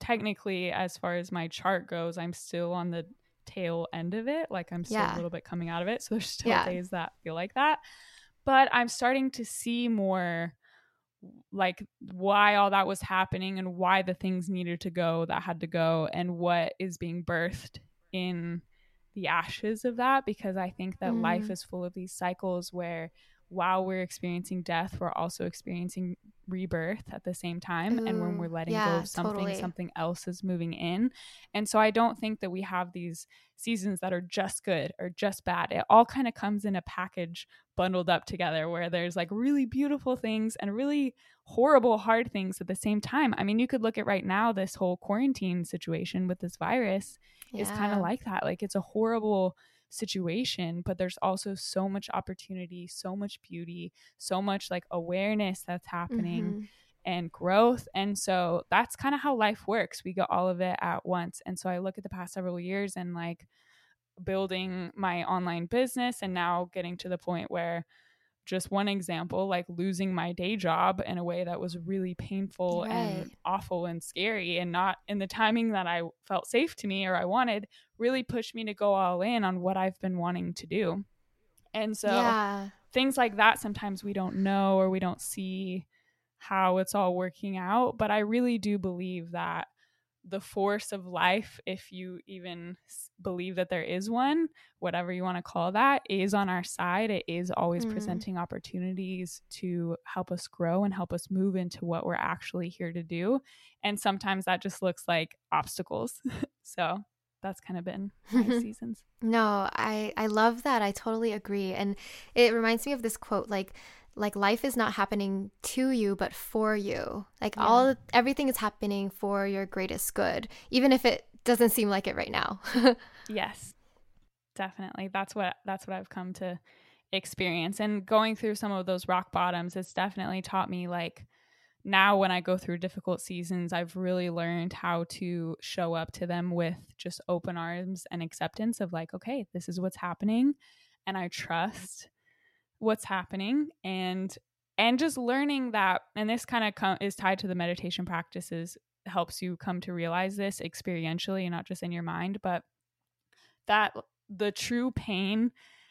technically, 0.00 0.70
as 0.70 0.96
far 0.96 1.16
as 1.16 1.32
my 1.32 1.48
chart 1.48 1.88
goes, 1.88 2.18
I'm 2.18 2.32
still 2.32 2.72
on 2.72 2.90
the 2.90 3.04
tail 3.46 3.86
end 3.92 4.14
of 4.14 4.28
it. 4.28 4.50
Like 4.50 4.72
I'm 4.72 4.84
still 4.84 4.98
yeah. 4.98 5.14
a 5.14 5.16
little 5.16 5.30
bit 5.30 5.44
coming 5.44 5.68
out 5.68 5.82
of 5.82 5.88
it. 5.88 6.02
So 6.02 6.14
there's 6.14 6.26
still 6.28 6.50
yeah. 6.50 6.64
days 6.64 6.90
that 6.90 7.12
feel 7.22 7.34
like 7.34 7.54
that. 7.54 7.78
But 8.44 8.68
I'm 8.72 8.88
starting 8.88 9.30
to 9.32 9.44
see 9.44 9.88
more 9.88 10.54
like 11.52 11.84
why 12.12 12.54
all 12.54 12.70
that 12.70 12.86
was 12.86 13.00
happening 13.00 13.58
and 13.58 13.74
why 13.74 14.02
the 14.02 14.14
things 14.14 14.48
needed 14.48 14.80
to 14.82 14.90
go 14.90 15.24
that 15.26 15.42
had 15.42 15.60
to 15.60 15.66
go 15.66 16.08
and 16.12 16.38
what 16.38 16.74
is 16.78 16.96
being 16.96 17.24
birthed 17.24 17.78
in 18.12 18.62
the 19.14 19.26
ashes 19.26 19.84
of 19.84 19.96
that 19.96 20.24
because 20.24 20.56
I 20.56 20.70
think 20.70 20.98
that 21.00 21.12
mm. 21.12 21.20
life 21.20 21.50
is 21.50 21.64
full 21.64 21.84
of 21.84 21.92
these 21.92 22.12
cycles 22.12 22.72
where 22.72 23.10
while 23.48 23.84
we're 23.84 24.02
experiencing 24.02 24.62
death, 24.62 24.96
we're 25.00 25.12
also 25.12 25.46
experiencing 25.46 26.16
rebirth 26.48 27.04
at 27.12 27.24
the 27.24 27.34
same 27.34 27.60
time. 27.60 27.98
Ooh, 27.98 28.06
and 28.06 28.20
when 28.20 28.34
mm, 28.34 28.38
we're 28.38 28.48
letting 28.48 28.74
yeah, 28.74 28.92
go 28.92 28.98
of 29.00 29.08
something, 29.08 29.34
totally. 29.34 29.54
something 29.54 29.90
else 29.96 30.26
is 30.28 30.42
moving 30.42 30.72
in. 30.72 31.10
And 31.54 31.68
so 31.68 31.78
I 31.78 31.90
don't 31.90 32.18
think 32.18 32.40
that 32.40 32.50
we 32.50 32.62
have 32.62 32.92
these 32.92 33.26
seasons 33.56 34.00
that 34.00 34.12
are 34.12 34.20
just 34.20 34.64
good 34.64 34.92
or 34.98 35.10
just 35.10 35.44
bad. 35.44 35.72
It 35.72 35.84
all 35.90 36.04
kind 36.04 36.28
of 36.28 36.34
comes 36.34 36.64
in 36.64 36.76
a 36.76 36.82
package 36.82 37.46
bundled 37.76 38.08
up 38.08 38.24
together 38.24 38.68
where 38.68 38.90
there's 38.90 39.16
like 39.16 39.28
really 39.30 39.66
beautiful 39.66 40.16
things 40.16 40.56
and 40.56 40.74
really 40.74 41.14
horrible, 41.44 41.98
hard 41.98 42.30
things 42.30 42.60
at 42.60 42.66
the 42.66 42.76
same 42.76 43.00
time. 43.00 43.34
I 43.38 43.44
mean, 43.44 43.58
you 43.58 43.66
could 43.66 43.82
look 43.82 43.98
at 43.98 44.06
right 44.06 44.24
now, 44.24 44.52
this 44.52 44.74
whole 44.74 44.96
quarantine 44.98 45.64
situation 45.64 46.28
with 46.28 46.40
this 46.40 46.56
virus 46.56 47.18
yeah. 47.52 47.62
is 47.62 47.70
kind 47.70 47.92
of 47.92 47.98
like 47.98 48.24
that. 48.24 48.44
Like 48.44 48.62
it's 48.62 48.74
a 48.74 48.80
horrible 48.80 49.56
situation, 49.90 50.82
but 50.84 50.98
there's 50.98 51.18
also 51.22 51.54
so 51.54 51.88
much 51.88 52.08
opportunity, 52.12 52.86
so 52.86 53.16
much 53.16 53.40
beauty, 53.42 53.92
so 54.18 54.42
much 54.42 54.70
like 54.70 54.84
awareness 54.90 55.62
that's 55.66 55.86
happening. 55.86 56.44
Mm-hmm. 56.44 56.64
And 57.04 57.32
growth. 57.32 57.88
And 57.94 58.18
so 58.18 58.64
that's 58.70 58.94
kind 58.94 59.14
of 59.14 59.22
how 59.22 59.34
life 59.34 59.62
works. 59.66 60.04
We 60.04 60.12
get 60.12 60.26
all 60.28 60.46
of 60.46 60.60
it 60.60 60.76
at 60.82 61.06
once. 61.06 61.40
And 61.46 61.58
so 61.58 61.70
I 61.70 61.78
look 61.78 61.96
at 61.96 62.02
the 62.02 62.10
past 62.10 62.34
several 62.34 62.60
years 62.60 62.96
and 62.96 63.14
like 63.14 63.46
building 64.22 64.90
my 64.94 65.24
online 65.24 65.66
business 65.66 66.18
and 66.20 66.34
now 66.34 66.68
getting 66.74 66.98
to 66.98 67.08
the 67.08 67.16
point 67.16 67.50
where 67.50 67.86
just 68.48 68.70
one 68.70 68.88
example, 68.88 69.46
like 69.46 69.66
losing 69.68 70.14
my 70.14 70.32
day 70.32 70.56
job 70.56 71.02
in 71.04 71.18
a 71.18 71.22
way 71.22 71.44
that 71.44 71.60
was 71.60 71.76
really 71.76 72.14
painful 72.14 72.86
right. 72.86 72.90
and 72.90 73.30
awful 73.44 73.84
and 73.84 74.02
scary 74.02 74.56
and 74.56 74.72
not 74.72 74.96
in 75.06 75.18
the 75.18 75.26
timing 75.26 75.72
that 75.72 75.86
I 75.86 76.00
felt 76.26 76.46
safe 76.46 76.74
to 76.76 76.86
me 76.86 77.06
or 77.06 77.14
I 77.14 77.26
wanted, 77.26 77.68
really 77.98 78.22
pushed 78.22 78.54
me 78.54 78.64
to 78.64 78.72
go 78.72 78.94
all 78.94 79.20
in 79.20 79.44
on 79.44 79.60
what 79.60 79.76
I've 79.76 80.00
been 80.00 80.16
wanting 80.16 80.54
to 80.54 80.66
do. 80.66 81.04
And 81.74 81.94
so 81.94 82.08
yeah. 82.08 82.70
things 82.90 83.18
like 83.18 83.36
that 83.36 83.60
sometimes 83.60 84.02
we 84.02 84.14
don't 84.14 84.36
know 84.36 84.78
or 84.78 84.88
we 84.88 84.98
don't 84.98 85.20
see 85.20 85.86
how 86.38 86.78
it's 86.78 86.94
all 86.94 87.14
working 87.14 87.58
out. 87.58 87.98
But 87.98 88.10
I 88.10 88.20
really 88.20 88.56
do 88.56 88.78
believe 88.78 89.32
that 89.32 89.66
the 90.28 90.40
force 90.40 90.92
of 90.92 91.06
life, 91.06 91.60
if 91.66 91.90
you 91.90 92.18
even 92.26 92.76
believe 93.22 93.56
that 93.56 93.70
there 93.70 93.82
is 93.82 94.10
one, 94.10 94.48
whatever 94.78 95.12
you 95.12 95.22
want 95.22 95.36
to 95.36 95.42
call 95.42 95.72
that, 95.72 96.02
is 96.08 96.34
on 96.34 96.48
our 96.48 96.64
side. 96.64 97.10
It 97.10 97.24
is 97.26 97.50
always 97.50 97.84
mm. 97.84 97.92
presenting 97.92 98.36
opportunities 98.36 99.42
to 99.50 99.96
help 100.04 100.30
us 100.30 100.46
grow 100.46 100.84
and 100.84 100.92
help 100.92 101.12
us 101.12 101.30
move 101.30 101.56
into 101.56 101.84
what 101.84 102.04
we're 102.04 102.14
actually 102.14 102.68
here 102.68 102.92
to 102.92 103.02
do. 103.02 103.40
And 103.82 103.98
sometimes 103.98 104.44
that 104.44 104.62
just 104.62 104.82
looks 104.82 105.04
like 105.08 105.36
obstacles. 105.52 106.20
so 106.62 106.98
that's 107.42 107.60
kind 107.60 107.78
of 107.78 107.84
been 107.84 108.10
my 108.32 108.48
seasons. 108.60 109.02
No, 109.22 109.68
I 109.72 110.12
I 110.16 110.26
love 110.26 110.62
that. 110.64 110.82
I 110.82 110.92
totally 110.92 111.32
agree. 111.32 111.72
And 111.72 111.96
it 112.34 112.52
reminds 112.52 112.86
me 112.86 112.92
of 112.92 113.02
this 113.02 113.16
quote 113.16 113.48
like 113.48 113.74
like 114.18 114.36
life 114.36 114.64
is 114.64 114.76
not 114.76 114.94
happening 114.94 115.50
to 115.62 115.90
you 115.90 116.16
but 116.16 116.34
for 116.34 116.76
you. 116.76 117.26
Like 117.40 117.56
yeah. 117.56 117.64
all 117.64 117.94
everything 118.12 118.48
is 118.48 118.56
happening 118.56 119.10
for 119.10 119.46
your 119.46 119.66
greatest 119.66 120.14
good 120.14 120.48
even 120.70 120.92
if 120.92 121.04
it 121.04 121.24
doesn't 121.44 121.70
seem 121.70 121.88
like 121.88 122.06
it 122.06 122.16
right 122.16 122.30
now. 122.30 122.60
Yes. 123.30 123.74
Definitely. 124.56 125.10
That's 125.12 125.34
what 125.34 125.56
that's 125.66 125.86
what 125.86 125.94
i've 125.94 126.08
come 126.08 126.32
to 126.34 126.58
experience. 127.12 127.78
And 127.78 128.06
going 128.06 128.36
through 128.36 128.54
some 128.54 128.72
of 128.72 128.86
those 128.86 129.06
rock 129.06 129.32
bottoms 129.32 129.76
it's 129.76 129.92
definitely 129.92 130.42
taught 130.42 130.70
me 130.70 130.88
like 130.88 131.26
now 131.84 132.16
when 132.18 132.30
I 132.30 132.40
go 132.40 132.58
through 132.58 132.78
difficult 132.78 133.20
seasons, 133.20 133.72
I've 133.72 133.96
really 133.96 134.30
learned 134.30 134.72
how 134.72 135.04
to 135.10 135.56
show 135.60 135.94
up 135.94 136.12
to 136.12 136.26
them 136.26 136.50
with 136.50 136.76
just 136.98 137.20
open 137.28 137.56
arms 137.56 138.04
and 138.10 138.22
acceptance 138.22 138.80
of 138.80 138.92
like, 138.92 139.14
okay, 139.14 139.46
this 139.54 139.68
is 139.68 139.80
what's 139.80 139.96
happening 139.96 140.54
and 141.06 141.16
I 141.16 141.28
trust 141.28 142.10
what's 142.78 143.04
happening 143.04 143.68
and 143.84 144.36
and 144.76 144.98
just 144.98 145.18
learning 145.18 145.72
that 145.72 146.02
and 146.14 146.30
this 146.30 146.44
kind 146.44 146.64
of 146.64 146.74
com- 146.74 146.98
is 147.00 147.16
tied 147.16 147.38
to 147.40 147.46
the 147.46 147.54
meditation 147.54 148.04
practices 148.04 148.76
helps 149.06 149.42
you 149.42 149.56
come 149.56 149.80
to 149.80 149.92
realize 149.92 150.36
this 150.36 150.60
experientially 150.60 151.42
and 151.42 151.50
not 151.50 151.66
just 151.66 151.82
in 151.82 151.92
your 151.92 152.02
mind 152.02 152.38
but 152.42 152.62
that 153.66 153.94
the 154.28 154.52
true 154.52 154.90
pain 154.92 155.50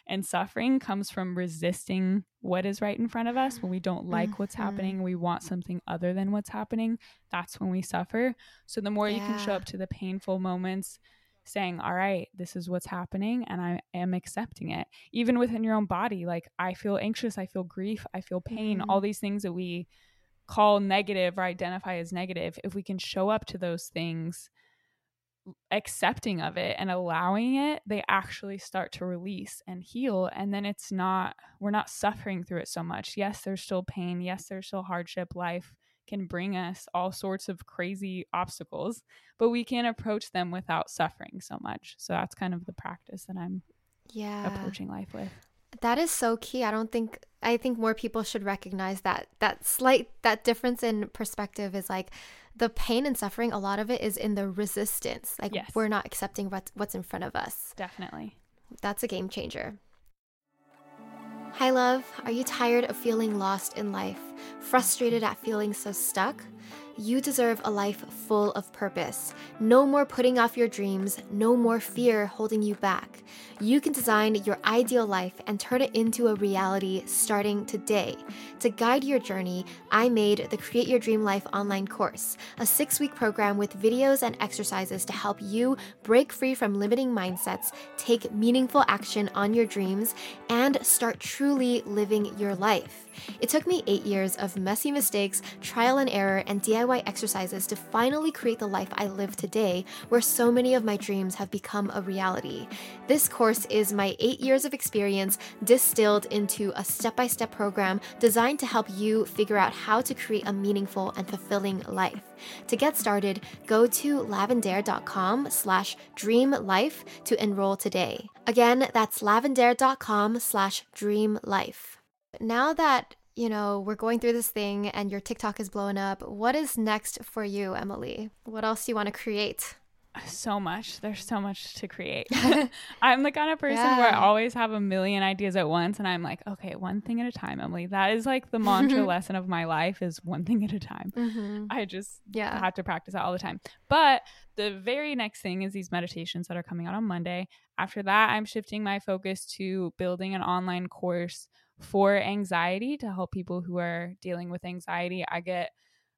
and 0.09 0.25
suffering 0.25 0.79
comes 0.79 1.09
from 1.09 1.37
resisting 1.37 2.23
what 2.41 2.65
is 2.65 2.81
right 2.81 2.97
in 2.97 3.09
front 3.09 3.27
of 3.27 3.35
us 3.35 3.61
when 3.61 3.69
we 3.69 3.79
don't 3.79 4.07
like 4.07 4.29
mm-hmm. 4.29 4.43
what's 4.43 4.55
happening 4.55 5.03
we 5.03 5.15
want 5.15 5.43
something 5.43 5.81
other 5.87 6.13
than 6.13 6.31
what's 6.31 6.49
happening 6.49 6.97
that's 7.31 7.59
when 7.59 7.69
we 7.69 7.81
suffer 7.81 8.33
so 8.65 8.79
the 8.79 8.91
more 8.91 9.09
yeah. 9.09 9.15
you 9.15 9.21
can 9.21 9.39
show 9.39 9.53
up 9.53 9.65
to 9.65 9.77
the 9.77 9.87
painful 9.87 10.39
moments 10.39 10.99
saying 11.47 11.79
all 11.79 11.93
right 11.93 12.27
this 12.35 12.55
is 12.55 12.69
what's 12.69 12.85
happening 12.85 13.43
and 13.47 13.61
i 13.61 13.79
am 13.93 14.13
accepting 14.13 14.71
it 14.71 14.87
even 15.11 15.39
within 15.39 15.63
your 15.63 15.75
own 15.75 15.85
body 15.85 16.25
like 16.25 16.47
i 16.59 16.73
feel 16.73 16.97
anxious 16.97 17.37
i 17.37 17.45
feel 17.45 17.63
grief 17.63 18.05
i 18.13 18.21
feel 18.21 18.41
pain 18.41 18.79
mm-hmm. 18.79 18.89
all 18.89 19.01
these 19.01 19.19
things 19.19 19.43
that 19.43 19.53
we 19.53 19.87
call 20.47 20.79
negative 20.79 21.37
or 21.37 21.43
identify 21.43 21.97
as 21.97 22.13
negative 22.13 22.57
if 22.63 22.73
we 22.73 22.83
can 22.83 22.97
show 22.97 23.29
up 23.29 23.45
to 23.45 23.57
those 23.57 23.87
things 23.87 24.49
accepting 25.71 26.41
of 26.41 26.57
it 26.57 26.75
and 26.79 26.91
allowing 26.91 27.55
it, 27.55 27.81
they 27.85 28.03
actually 28.09 28.57
start 28.57 28.91
to 28.93 29.05
release 29.05 29.61
and 29.67 29.83
heal. 29.83 30.29
And 30.33 30.53
then 30.53 30.65
it's 30.65 30.91
not, 30.91 31.35
we're 31.59 31.71
not 31.71 31.89
suffering 31.89 32.43
through 32.43 32.59
it 32.59 32.67
so 32.67 32.83
much. 32.83 33.13
Yes, 33.15 33.41
there's 33.41 33.61
still 33.61 33.83
pain. 33.83 34.21
Yes, 34.21 34.47
there's 34.47 34.67
still 34.67 34.83
hardship. 34.83 35.35
Life 35.35 35.73
can 36.07 36.25
bring 36.25 36.55
us 36.55 36.87
all 36.93 37.11
sorts 37.11 37.49
of 37.49 37.65
crazy 37.65 38.25
obstacles, 38.33 39.03
but 39.37 39.49
we 39.49 39.63
can 39.63 39.85
approach 39.85 40.31
them 40.31 40.51
without 40.51 40.89
suffering 40.89 41.39
so 41.41 41.57
much. 41.61 41.95
So 41.97 42.13
that's 42.13 42.35
kind 42.35 42.53
of 42.53 42.65
the 42.65 42.73
practice 42.73 43.25
that 43.25 43.37
I'm 43.37 43.61
yeah 44.11 44.47
approaching 44.47 44.87
life 44.87 45.13
with. 45.13 45.29
That 45.81 45.97
is 45.97 46.09
so 46.09 46.37
key. 46.37 46.63
I 46.63 46.71
don't 46.71 46.91
think 46.91 47.19
I 47.43 47.57
think 47.57 47.77
more 47.77 47.93
people 47.93 48.23
should 48.23 48.43
recognize 48.43 49.01
that 49.01 49.27
that 49.39 49.65
slight 49.65 50.09
that 50.21 50.43
difference 50.43 50.81
in 50.81 51.09
perspective 51.09 51.75
is 51.75 51.89
like 51.89 52.11
the 52.55 52.69
pain 52.69 53.05
and 53.05 53.17
suffering 53.17 53.51
a 53.51 53.59
lot 53.59 53.77
of 53.77 53.91
it 53.91 54.01
is 54.01 54.17
in 54.17 54.35
the 54.35 54.49
resistance. 54.49 55.35
Like 55.41 55.53
yes. 55.53 55.69
we're 55.75 55.87
not 55.87 56.05
accepting 56.05 56.49
what's 56.49 56.71
what's 56.75 56.95
in 56.95 57.03
front 57.03 57.25
of 57.25 57.35
us. 57.35 57.73
Definitely. 57.75 58.37
That's 58.81 59.03
a 59.03 59.07
game 59.07 59.29
changer. 59.29 59.77
Hi 61.57 61.71
love, 61.71 62.03
are 62.23 62.29
you 62.29 62.43
tired 62.43 62.83
of 62.83 62.95
feeling 62.95 63.39
lost 63.39 63.79
in 63.79 63.91
life? 63.91 64.19
Frustrated 64.59 65.23
at 65.23 65.39
feeling 65.39 65.73
so 65.73 65.91
stuck? 65.91 66.43
You 66.99 67.21
deserve 67.21 67.61
a 67.63 67.69
life 67.69 68.03
full 68.11 68.51
of 68.53 68.73
purpose. 68.73 69.35
No 69.59 69.85
more 69.85 70.03
putting 70.03 70.39
off 70.39 70.57
your 70.57 70.67
dreams, 70.67 71.19
no 71.29 71.55
more 71.55 71.79
fear 71.79 72.25
holding 72.25 72.63
you 72.63 72.73
back. 72.73 73.21
You 73.59 73.79
can 73.79 73.93
design 73.93 74.33
your 74.33 74.57
ideal 74.65 75.05
life 75.05 75.35
and 75.45 75.59
turn 75.59 75.81
it 75.81 75.95
into 75.95 76.27
a 76.27 76.35
reality 76.35 77.03
starting 77.05 77.67
today. 77.67 78.15
To 78.61 78.69
guide 78.69 79.03
your 79.03 79.19
journey, 79.19 79.63
I 79.91 80.09
made 80.09 80.47
the 80.49 80.57
Create 80.57 80.87
Your 80.87 80.97
Dream 80.97 81.23
Life 81.23 81.45
online 81.53 81.87
course, 81.87 82.35
a 82.57 82.65
six 82.65 82.99
week 82.99 83.13
program 83.13 83.57
with 83.57 83.79
videos 83.79 84.23
and 84.23 84.35
exercises 84.39 85.05
to 85.05 85.13
help 85.13 85.37
you 85.39 85.77
break 86.01 86.33
free 86.33 86.55
from 86.55 86.79
limiting 86.79 87.11
mindsets, 87.11 87.73
take 87.97 88.31
meaningful 88.31 88.83
action 88.87 89.29
on 89.35 89.53
your 89.53 89.65
dreams, 89.67 90.15
and 90.49 90.83
start 90.83 91.19
truly 91.19 91.83
living 91.85 92.35
your 92.39 92.55
life. 92.55 93.05
It 93.39 93.49
took 93.49 93.67
me 93.67 93.83
eight 93.87 94.05
years 94.05 94.35
of 94.35 94.57
messy 94.57 94.91
mistakes, 94.91 95.41
trial 95.61 95.97
and 95.97 96.09
error, 96.09 96.43
and 96.47 96.61
DIY 96.61 96.86
exercises 97.05 97.67
to 97.67 97.75
finally 97.75 98.31
create 98.31 98.59
the 98.59 98.67
life 98.67 98.89
I 98.93 99.07
live 99.07 99.35
today, 99.35 99.85
where 100.09 100.21
so 100.21 100.51
many 100.51 100.73
of 100.73 100.83
my 100.83 100.97
dreams 100.97 101.35
have 101.35 101.51
become 101.51 101.91
a 101.93 102.01
reality. 102.01 102.67
This 103.07 103.27
course 103.27 103.65
is 103.65 103.93
my 103.93 104.15
eight 104.19 104.39
years 104.39 104.65
of 104.65 104.73
experience 104.73 105.37
distilled 105.63 106.25
into 106.27 106.71
a 106.75 106.83
step 106.83 107.15
by 107.15 107.27
step 107.27 107.51
program 107.51 108.01
designed 108.19 108.59
to 108.59 108.65
help 108.65 108.87
you 108.89 109.25
figure 109.25 109.57
out 109.57 109.73
how 109.73 110.01
to 110.01 110.13
create 110.13 110.47
a 110.47 110.53
meaningful 110.53 111.13
and 111.17 111.27
fulfilling 111.27 111.83
life. 111.87 112.23
To 112.67 112.75
get 112.75 112.97
started, 112.97 113.41
go 113.65 113.87
to 113.87 114.19
lavendaire.com 114.19 115.49
slash 115.49 115.95
dream 116.15 116.51
life 116.51 117.03
to 117.25 117.41
enroll 117.41 117.75
today. 117.75 118.29
Again, 118.45 118.89
that's 118.93 119.19
lavendaire.com 119.19 120.39
slash 120.39 120.85
dream 120.93 121.39
life. 121.43 121.97
Now 122.39 122.73
that, 122.73 123.15
you 123.37 123.49
know, 123.49 123.79
we're 123.79 123.95
going 123.95 124.19
through 124.19 124.33
this 124.33 124.49
thing 124.49 124.87
and 124.89 125.11
your 125.11 125.21
TikTok 125.21 125.59
is 125.59 125.69
blowing 125.69 125.97
up, 125.97 126.27
what 126.27 126.55
is 126.55 126.77
next 126.77 127.23
for 127.23 127.43
you, 127.43 127.75
Emily? 127.75 128.31
What 128.45 128.65
else 128.65 128.85
do 128.85 128.91
you 128.91 128.95
want 128.95 129.07
to 129.07 129.11
create? 129.11 129.75
so 130.25 130.59
much. 130.59 130.99
There's 130.99 131.23
so 131.23 131.39
much 131.39 131.75
to 131.75 131.87
create. 131.87 132.25
I'm 133.03 133.21
the 133.21 133.31
kind 133.31 133.51
of 133.51 133.59
person 133.59 133.77
yeah. 133.77 133.99
where 133.99 134.11
I 134.11 134.17
always 134.17 134.55
have 134.55 134.71
a 134.71 134.79
million 134.79 135.21
ideas 135.21 135.55
at 135.55 135.69
once 135.69 135.99
and 135.99 136.07
I'm 136.07 136.23
like, 136.23 136.41
okay, 136.47 136.75
one 136.75 137.01
thing 137.01 137.21
at 137.21 137.27
a 137.27 137.31
time, 137.31 137.59
Emily. 137.59 137.85
That 137.85 138.13
is 138.13 138.25
like 138.25 138.49
the 138.49 138.57
mantra 138.57 139.03
lesson 139.05 139.35
of 139.35 139.47
my 139.47 139.65
life 139.65 140.01
is 140.01 140.17
one 140.23 140.43
thing 140.43 140.63
at 140.63 140.73
a 140.73 140.79
time. 140.79 141.13
Mm-hmm. 141.15 141.65
I 141.69 141.85
just 141.85 142.21
yeah. 142.31 142.59
have 142.59 142.73
to 142.75 142.83
practice 142.83 143.13
that 143.13 143.23
all 143.23 143.31
the 143.31 143.37
time. 143.37 143.59
But 143.89 144.23
the 144.55 144.71
very 144.71 145.13
next 145.13 145.41
thing 145.41 145.61
is 145.61 145.73
these 145.73 145.91
meditations 145.91 146.47
that 146.47 146.57
are 146.57 146.63
coming 146.63 146.87
out 146.87 146.95
on 146.95 147.03
Monday. 147.03 147.47
After 147.77 148.01
that, 148.01 148.31
I'm 148.31 148.45
shifting 148.45 148.83
my 148.83 148.99
focus 148.99 149.45
to 149.57 149.93
building 149.97 150.33
an 150.33 150.41
online 150.41 150.87
course 150.87 151.47
for 151.79 152.15
anxiety 152.15 152.97
to 152.97 153.11
help 153.11 153.31
people 153.31 153.61
who 153.61 153.77
are 153.77 154.13
dealing 154.21 154.49
with 154.49 154.65
anxiety. 154.65 155.23
I 155.29 155.41
get 155.41 155.71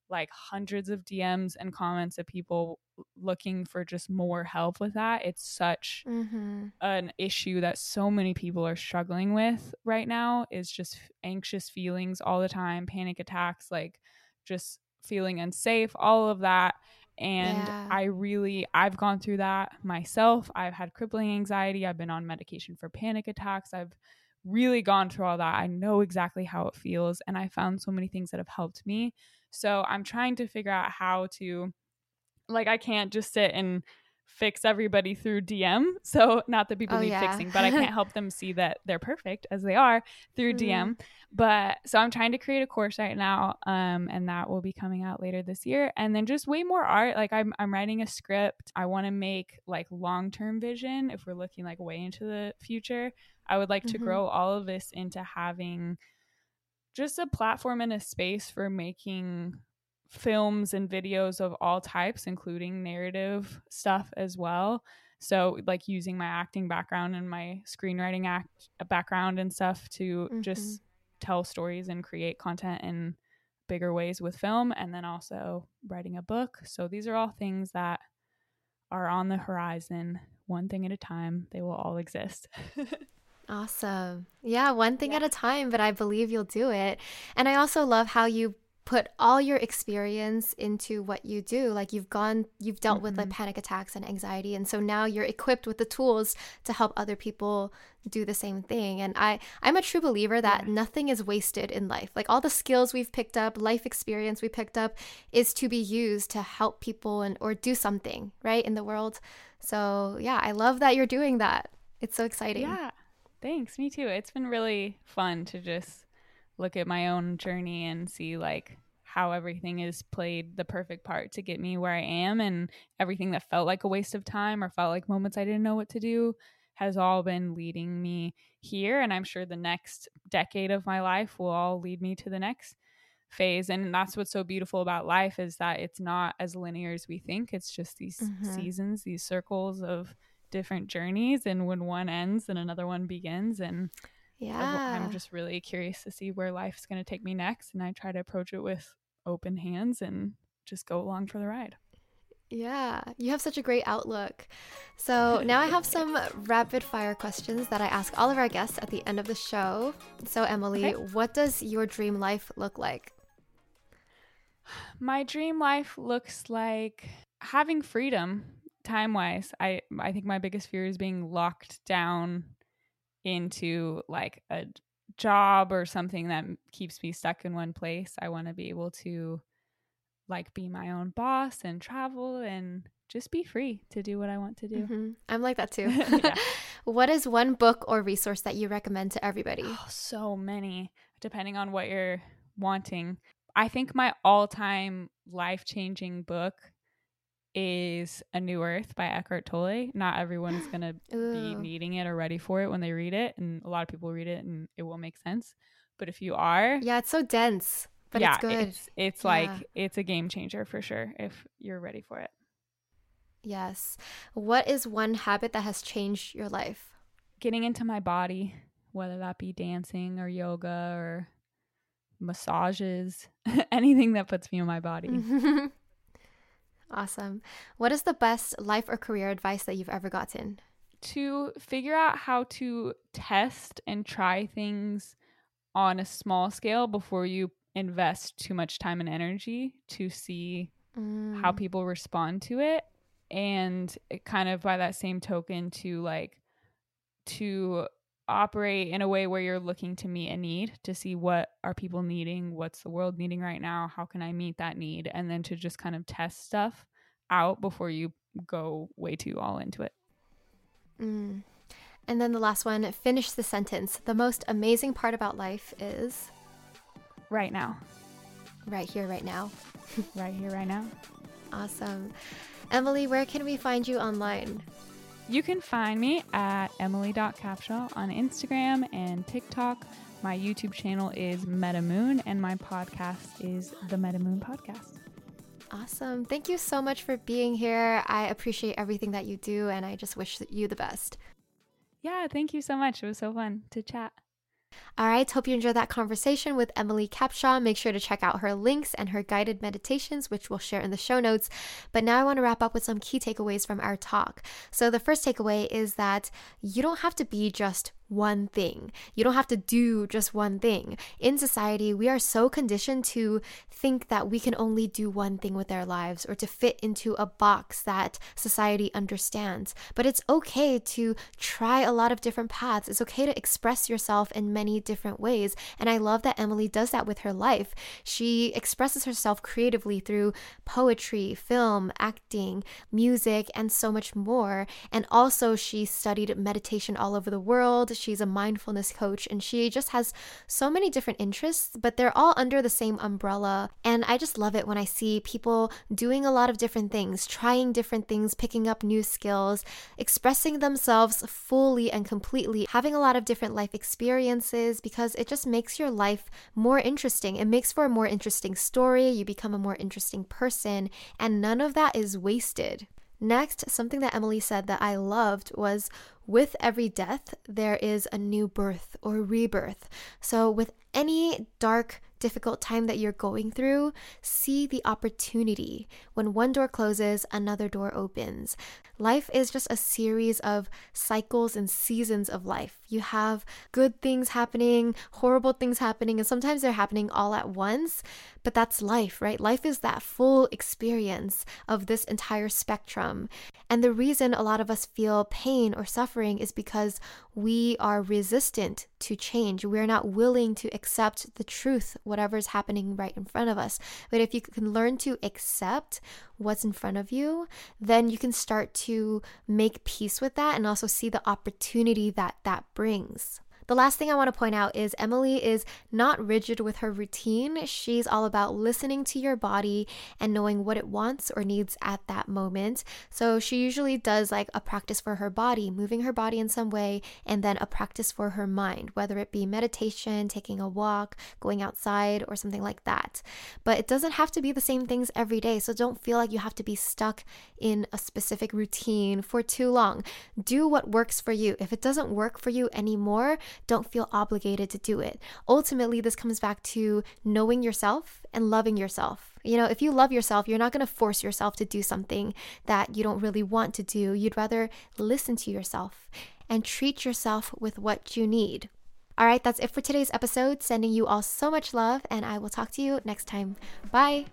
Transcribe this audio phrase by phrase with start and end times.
[0.10, 2.80] like hundreds of DMs and comments of people
[3.22, 5.24] looking for just more help with that.
[5.26, 6.68] It's such mm-hmm.
[6.82, 12.22] an issue that so many people are struggling with right now is just anxious feelings
[12.22, 14.00] all the time, panic attacks, like
[14.46, 16.76] just feeling unsafe, all of that.
[17.18, 17.88] And yeah.
[17.92, 20.50] I really, I've gone through that myself.
[20.56, 21.86] I've had crippling anxiety.
[21.86, 23.74] I've been on medication for panic attacks.
[23.74, 23.94] I've
[24.46, 25.56] really gone through all that.
[25.56, 27.22] I know exactly how it feels.
[27.28, 29.14] And I found so many things that have helped me.
[29.52, 31.74] So I'm trying to figure out how to,
[32.48, 33.84] like, I can't just sit and
[34.40, 35.86] fix everybody through DM.
[36.04, 37.20] So not that people oh, need yeah.
[37.20, 40.02] fixing, but I can't help them see that they're perfect as they are
[40.36, 40.92] through mm-hmm.
[40.92, 41.00] DM.
[41.32, 44.74] But so I'm trying to create a course right now, um, and that will be
[44.74, 45.92] coming out later this year.
[45.96, 47.16] And then just way more art.
[47.16, 48.72] Like I'm I'm writing a script.
[48.76, 51.12] I want to make like long term vision.
[51.12, 53.12] If we're looking like way into the future,
[53.50, 53.94] I would like mm-hmm.
[53.94, 55.98] to grow all of this into having
[56.96, 59.56] just a platform and a space for making
[60.10, 64.84] films and videos of all types, including narrative stuff as well.
[65.20, 70.42] So, like using my acting background and my screenwriting act background and stuff to mm-hmm.
[70.42, 70.82] just
[71.20, 73.16] tell stories and create content in
[73.68, 76.60] bigger ways with film, and then also writing a book.
[76.64, 78.00] So, these are all things that
[78.92, 81.48] are on the horizon, one thing at a time.
[81.52, 82.48] They will all exist.
[83.50, 84.28] Awesome.
[84.44, 85.18] Yeah, one thing yeah.
[85.18, 87.00] at a time, but I believe you'll do it.
[87.36, 91.70] And I also love how you put all your experience into what you do.
[91.70, 93.04] Like you've gone, you've dealt mm-hmm.
[93.04, 93.34] with like mm-hmm.
[93.34, 94.56] panic attacks and anxiety.
[94.56, 97.72] And so now you're equipped with the tools to help other people
[98.10, 99.00] do the same thing.
[99.00, 100.74] And I, I'm a true believer that yeah.
[100.74, 102.10] nothing is wasted in life.
[102.16, 104.98] Like all the skills we've picked up, life experience we picked up
[105.32, 109.20] is to be used to help people and or do something, right, in the world.
[109.60, 111.70] So yeah, I love that you're doing that.
[112.02, 112.64] It's so exciting.
[112.64, 112.90] Yeah.
[113.42, 113.80] Thanks.
[113.80, 114.08] Me too.
[114.08, 116.06] It's been really fun to just
[116.58, 121.32] look at my own journey and see like how everything is played the perfect part
[121.32, 124.64] to get me where I am and everything that felt like a waste of time
[124.64, 126.36] or felt like moments I didn't know what to do
[126.76, 131.40] has all been leading me here and I'm sure the next decade of my life
[131.40, 132.76] will all lead me to the next
[133.30, 137.08] phase and that's what's so beautiful about life is that it's not as linear as
[137.08, 138.56] we think it's just these mm-hmm.
[138.56, 140.16] seasons these circles of
[140.52, 143.90] different journeys and when one ends then another one begins and
[144.38, 147.84] yeah i'm just really curious to see where life's going to take me next and
[147.84, 148.94] i try to approach it with
[149.26, 150.34] open hands and
[150.66, 151.76] just go along for the ride
[152.50, 154.48] yeah, you have such a great outlook.
[154.98, 158.80] So now I have some rapid fire questions that I ask all of our guests
[158.82, 159.94] at the end of the show.
[160.26, 161.04] So, Emily, okay.
[161.14, 163.14] what does your dream life look like?
[165.00, 167.08] My dream life looks like
[167.42, 168.46] having freedom
[168.90, 169.54] time wise.
[169.60, 172.44] I I think my biggest fear is being locked down
[173.24, 174.66] into like a
[175.18, 178.14] job or something that keeps me stuck in one place.
[178.20, 179.42] I want to be able to
[180.28, 184.38] like be my own boss and travel and just be free to do what I
[184.38, 184.76] want to do.
[184.76, 185.10] Mm-hmm.
[185.28, 185.92] I'm like that too.
[186.84, 189.64] what is one book or resource that you recommend to everybody?
[189.66, 192.22] Oh, so many, depending on what you're
[192.58, 193.18] wanting.
[193.56, 196.54] I think my all time life changing book
[197.60, 199.90] is A New Earth by Eckhart Tolle.
[199.94, 203.14] Not everyone is going to be needing it or ready for it when they read
[203.14, 203.38] it.
[203.38, 205.54] And a lot of people read it and it won't make sense.
[205.98, 206.80] But if you are.
[206.82, 208.52] Yeah, it's so dense, but yeah, it's good.
[208.52, 209.30] It's, it's yeah.
[209.30, 212.30] like, it's a game changer for sure if you're ready for it.
[213.44, 213.98] Yes.
[214.34, 216.94] What is one habit that has changed your life?
[217.40, 218.56] Getting into my body,
[218.92, 221.28] whether that be dancing or yoga or
[222.20, 223.28] massages,
[223.72, 225.10] anything that puts me in my body.
[226.92, 227.42] awesome.
[227.78, 230.60] What is the best life or career advice that you've ever gotten?
[231.02, 235.16] To figure out how to test and try things
[235.74, 241.40] on a small scale before you invest too much time and energy to see mm.
[241.42, 242.84] how people respond to it.
[243.32, 246.38] And it kind of by that same token, to like,
[247.28, 247.88] to
[248.30, 251.74] operate in a way where you're looking to meet a need to see what are
[251.74, 255.30] people needing what's the world needing right now how can i meet that need and
[255.30, 256.86] then to just kind of test stuff
[257.30, 258.12] out before you
[258.46, 259.94] go way too all into it.
[261.02, 261.44] Mm.
[262.10, 264.02] and then the last one finish the sentence.
[264.04, 266.30] The most amazing part about life is?
[267.30, 267.78] Right now.
[268.68, 269.52] Right here right now.
[270.16, 270.86] Right here right now.
[271.52, 272.14] Awesome.
[272.70, 274.62] Emily where can we find you online
[275.30, 279.86] you can find me at emily.capshaw on Instagram and TikTok.
[280.24, 284.98] My YouTube channel is MetaMoon, and my podcast is the MetaMoon Podcast.
[285.72, 286.26] Awesome.
[286.26, 288.04] Thank you so much for being here.
[288.08, 291.18] I appreciate everything that you do, and I just wish you the best.
[292.02, 293.04] Yeah, thank you so much.
[293.04, 294.12] It was so fun to chat.
[295.00, 297.62] All right, hope you enjoyed that conversation with Emily Capshaw.
[297.62, 300.92] Make sure to check out her links and her guided meditations, which we'll share in
[300.92, 301.50] the show notes.
[301.94, 304.44] But now I want to wrap up with some key takeaways from our talk.
[304.72, 306.30] So, the first takeaway is that
[306.62, 308.92] you don't have to be just one thing.
[309.16, 310.98] You don't have to do just one thing.
[311.20, 313.42] In society, we are so conditioned to
[313.72, 317.14] think that we can only do one thing with our lives or to fit into
[317.14, 319.74] a box that society understands.
[319.96, 322.90] But it's okay to try a lot of different paths.
[322.90, 325.56] It's okay to express yourself in many different ways.
[325.80, 327.74] And I love that Emily does that with her life.
[328.04, 330.34] She expresses herself creatively through
[330.66, 334.68] poetry, film, acting, music, and so much more.
[334.92, 337.96] And also, she studied meditation all over the world.
[338.00, 340.14] She's a mindfulness coach and she just has
[340.48, 343.70] so many different interests, but they're all under the same umbrella.
[343.84, 347.28] And I just love it when I see people doing a lot of different things,
[347.28, 349.66] trying different things, picking up new skills,
[349.98, 355.46] expressing themselves fully and completely, having a lot of different life experiences because it just
[355.46, 357.36] makes your life more interesting.
[357.36, 359.10] It makes for a more interesting story.
[359.10, 362.88] You become a more interesting person, and none of that is wasted.
[363.20, 365.90] Next, something that Emily said that I loved was
[366.26, 369.90] with every death, there is a new birth or rebirth.
[370.22, 375.88] So, with any dark, difficult time that you're going through, see the opportunity.
[376.14, 378.56] When one door closes, another door opens.
[378.98, 382.80] Life is just a series of cycles and seasons of life.
[382.90, 388.04] You have good things happening, horrible things happening, and sometimes they're happening all at once,
[388.44, 389.40] but that's life, right?
[389.40, 393.30] Life is that full experience of this entire spectrum.
[393.70, 397.00] And the reason a lot of us feel pain or suffering is because
[397.36, 399.64] we are resistant to change.
[399.64, 403.80] We're not willing to accept the truth, whatever's happening right in front of us.
[404.10, 406.02] But if you can learn to accept
[406.38, 407.48] what's in front of you,
[407.80, 412.36] then you can start to make peace with that and also see the opportunity that
[412.44, 413.42] that brings.
[413.70, 416.92] The last thing I want to point out is Emily is not rigid with her
[416.92, 417.68] routine.
[417.68, 419.88] She's all about listening to your body
[420.20, 422.84] and knowing what it wants or needs at that moment.
[423.12, 426.72] So she usually does like a practice for her body, moving her body in some
[426.72, 431.16] way, and then a practice for her mind, whether it be meditation, taking a walk,
[431.40, 433.22] going outside, or something like that.
[433.64, 435.60] But it doesn't have to be the same things every day.
[435.60, 437.24] So don't feel like you have to be stuck
[437.60, 440.04] in a specific routine for too long.
[440.44, 441.56] Do what works for you.
[441.60, 445.20] If it doesn't work for you anymore, don't feel obligated to do it.
[445.48, 449.38] Ultimately, this comes back to knowing yourself and loving yourself.
[449.44, 452.34] You know, if you love yourself, you're not going to force yourself to do something
[452.66, 454.14] that you don't really want to do.
[454.14, 456.10] You'd rather listen to yourself
[456.50, 458.70] and treat yourself with what you need.
[459.18, 460.64] All right, that's it for today's episode.
[460.64, 463.58] Sending you all so much love, and I will talk to you next time.
[463.92, 464.26] Bye.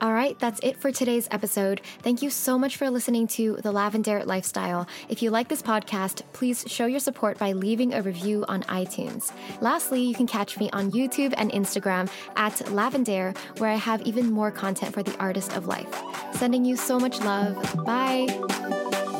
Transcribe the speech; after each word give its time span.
All 0.00 0.12
right, 0.12 0.38
that's 0.38 0.60
it 0.62 0.76
for 0.76 0.92
today's 0.92 1.28
episode. 1.30 1.80
Thank 2.00 2.20
you 2.20 2.28
so 2.28 2.58
much 2.58 2.76
for 2.76 2.90
listening 2.90 3.26
to 3.28 3.56
The 3.62 3.72
Lavendaire 3.72 4.26
Lifestyle. 4.26 4.86
If 5.08 5.22
you 5.22 5.30
like 5.30 5.48
this 5.48 5.62
podcast, 5.62 6.22
please 6.32 6.64
show 6.66 6.86
your 6.86 7.00
support 7.00 7.38
by 7.38 7.52
leaving 7.52 7.94
a 7.94 8.02
review 8.02 8.44
on 8.48 8.64
iTunes. 8.64 9.32
Lastly, 9.60 10.02
you 10.02 10.14
can 10.14 10.26
catch 10.26 10.58
me 10.58 10.68
on 10.72 10.90
YouTube 10.90 11.32
and 11.36 11.50
Instagram 11.52 12.10
at 12.36 12.54
Lavendaire, 12.66 13.36
where 13.58 13.70
I 13.70 13.76
have 13.76 14.02
even 14.02 14.30
more 14.30 14.50
content 14.50 14.92
for 14.92 15.02
the 15.02 15.16
artist 15.18 15.56
of 15.56 15.66
life. 15.66 16.02
Sending 16.34 16.64
you 16.64 16.76
so 16.76 16.98
much 16.98 17.20
love. 17.20 17.56
Bye. 17.86 19.13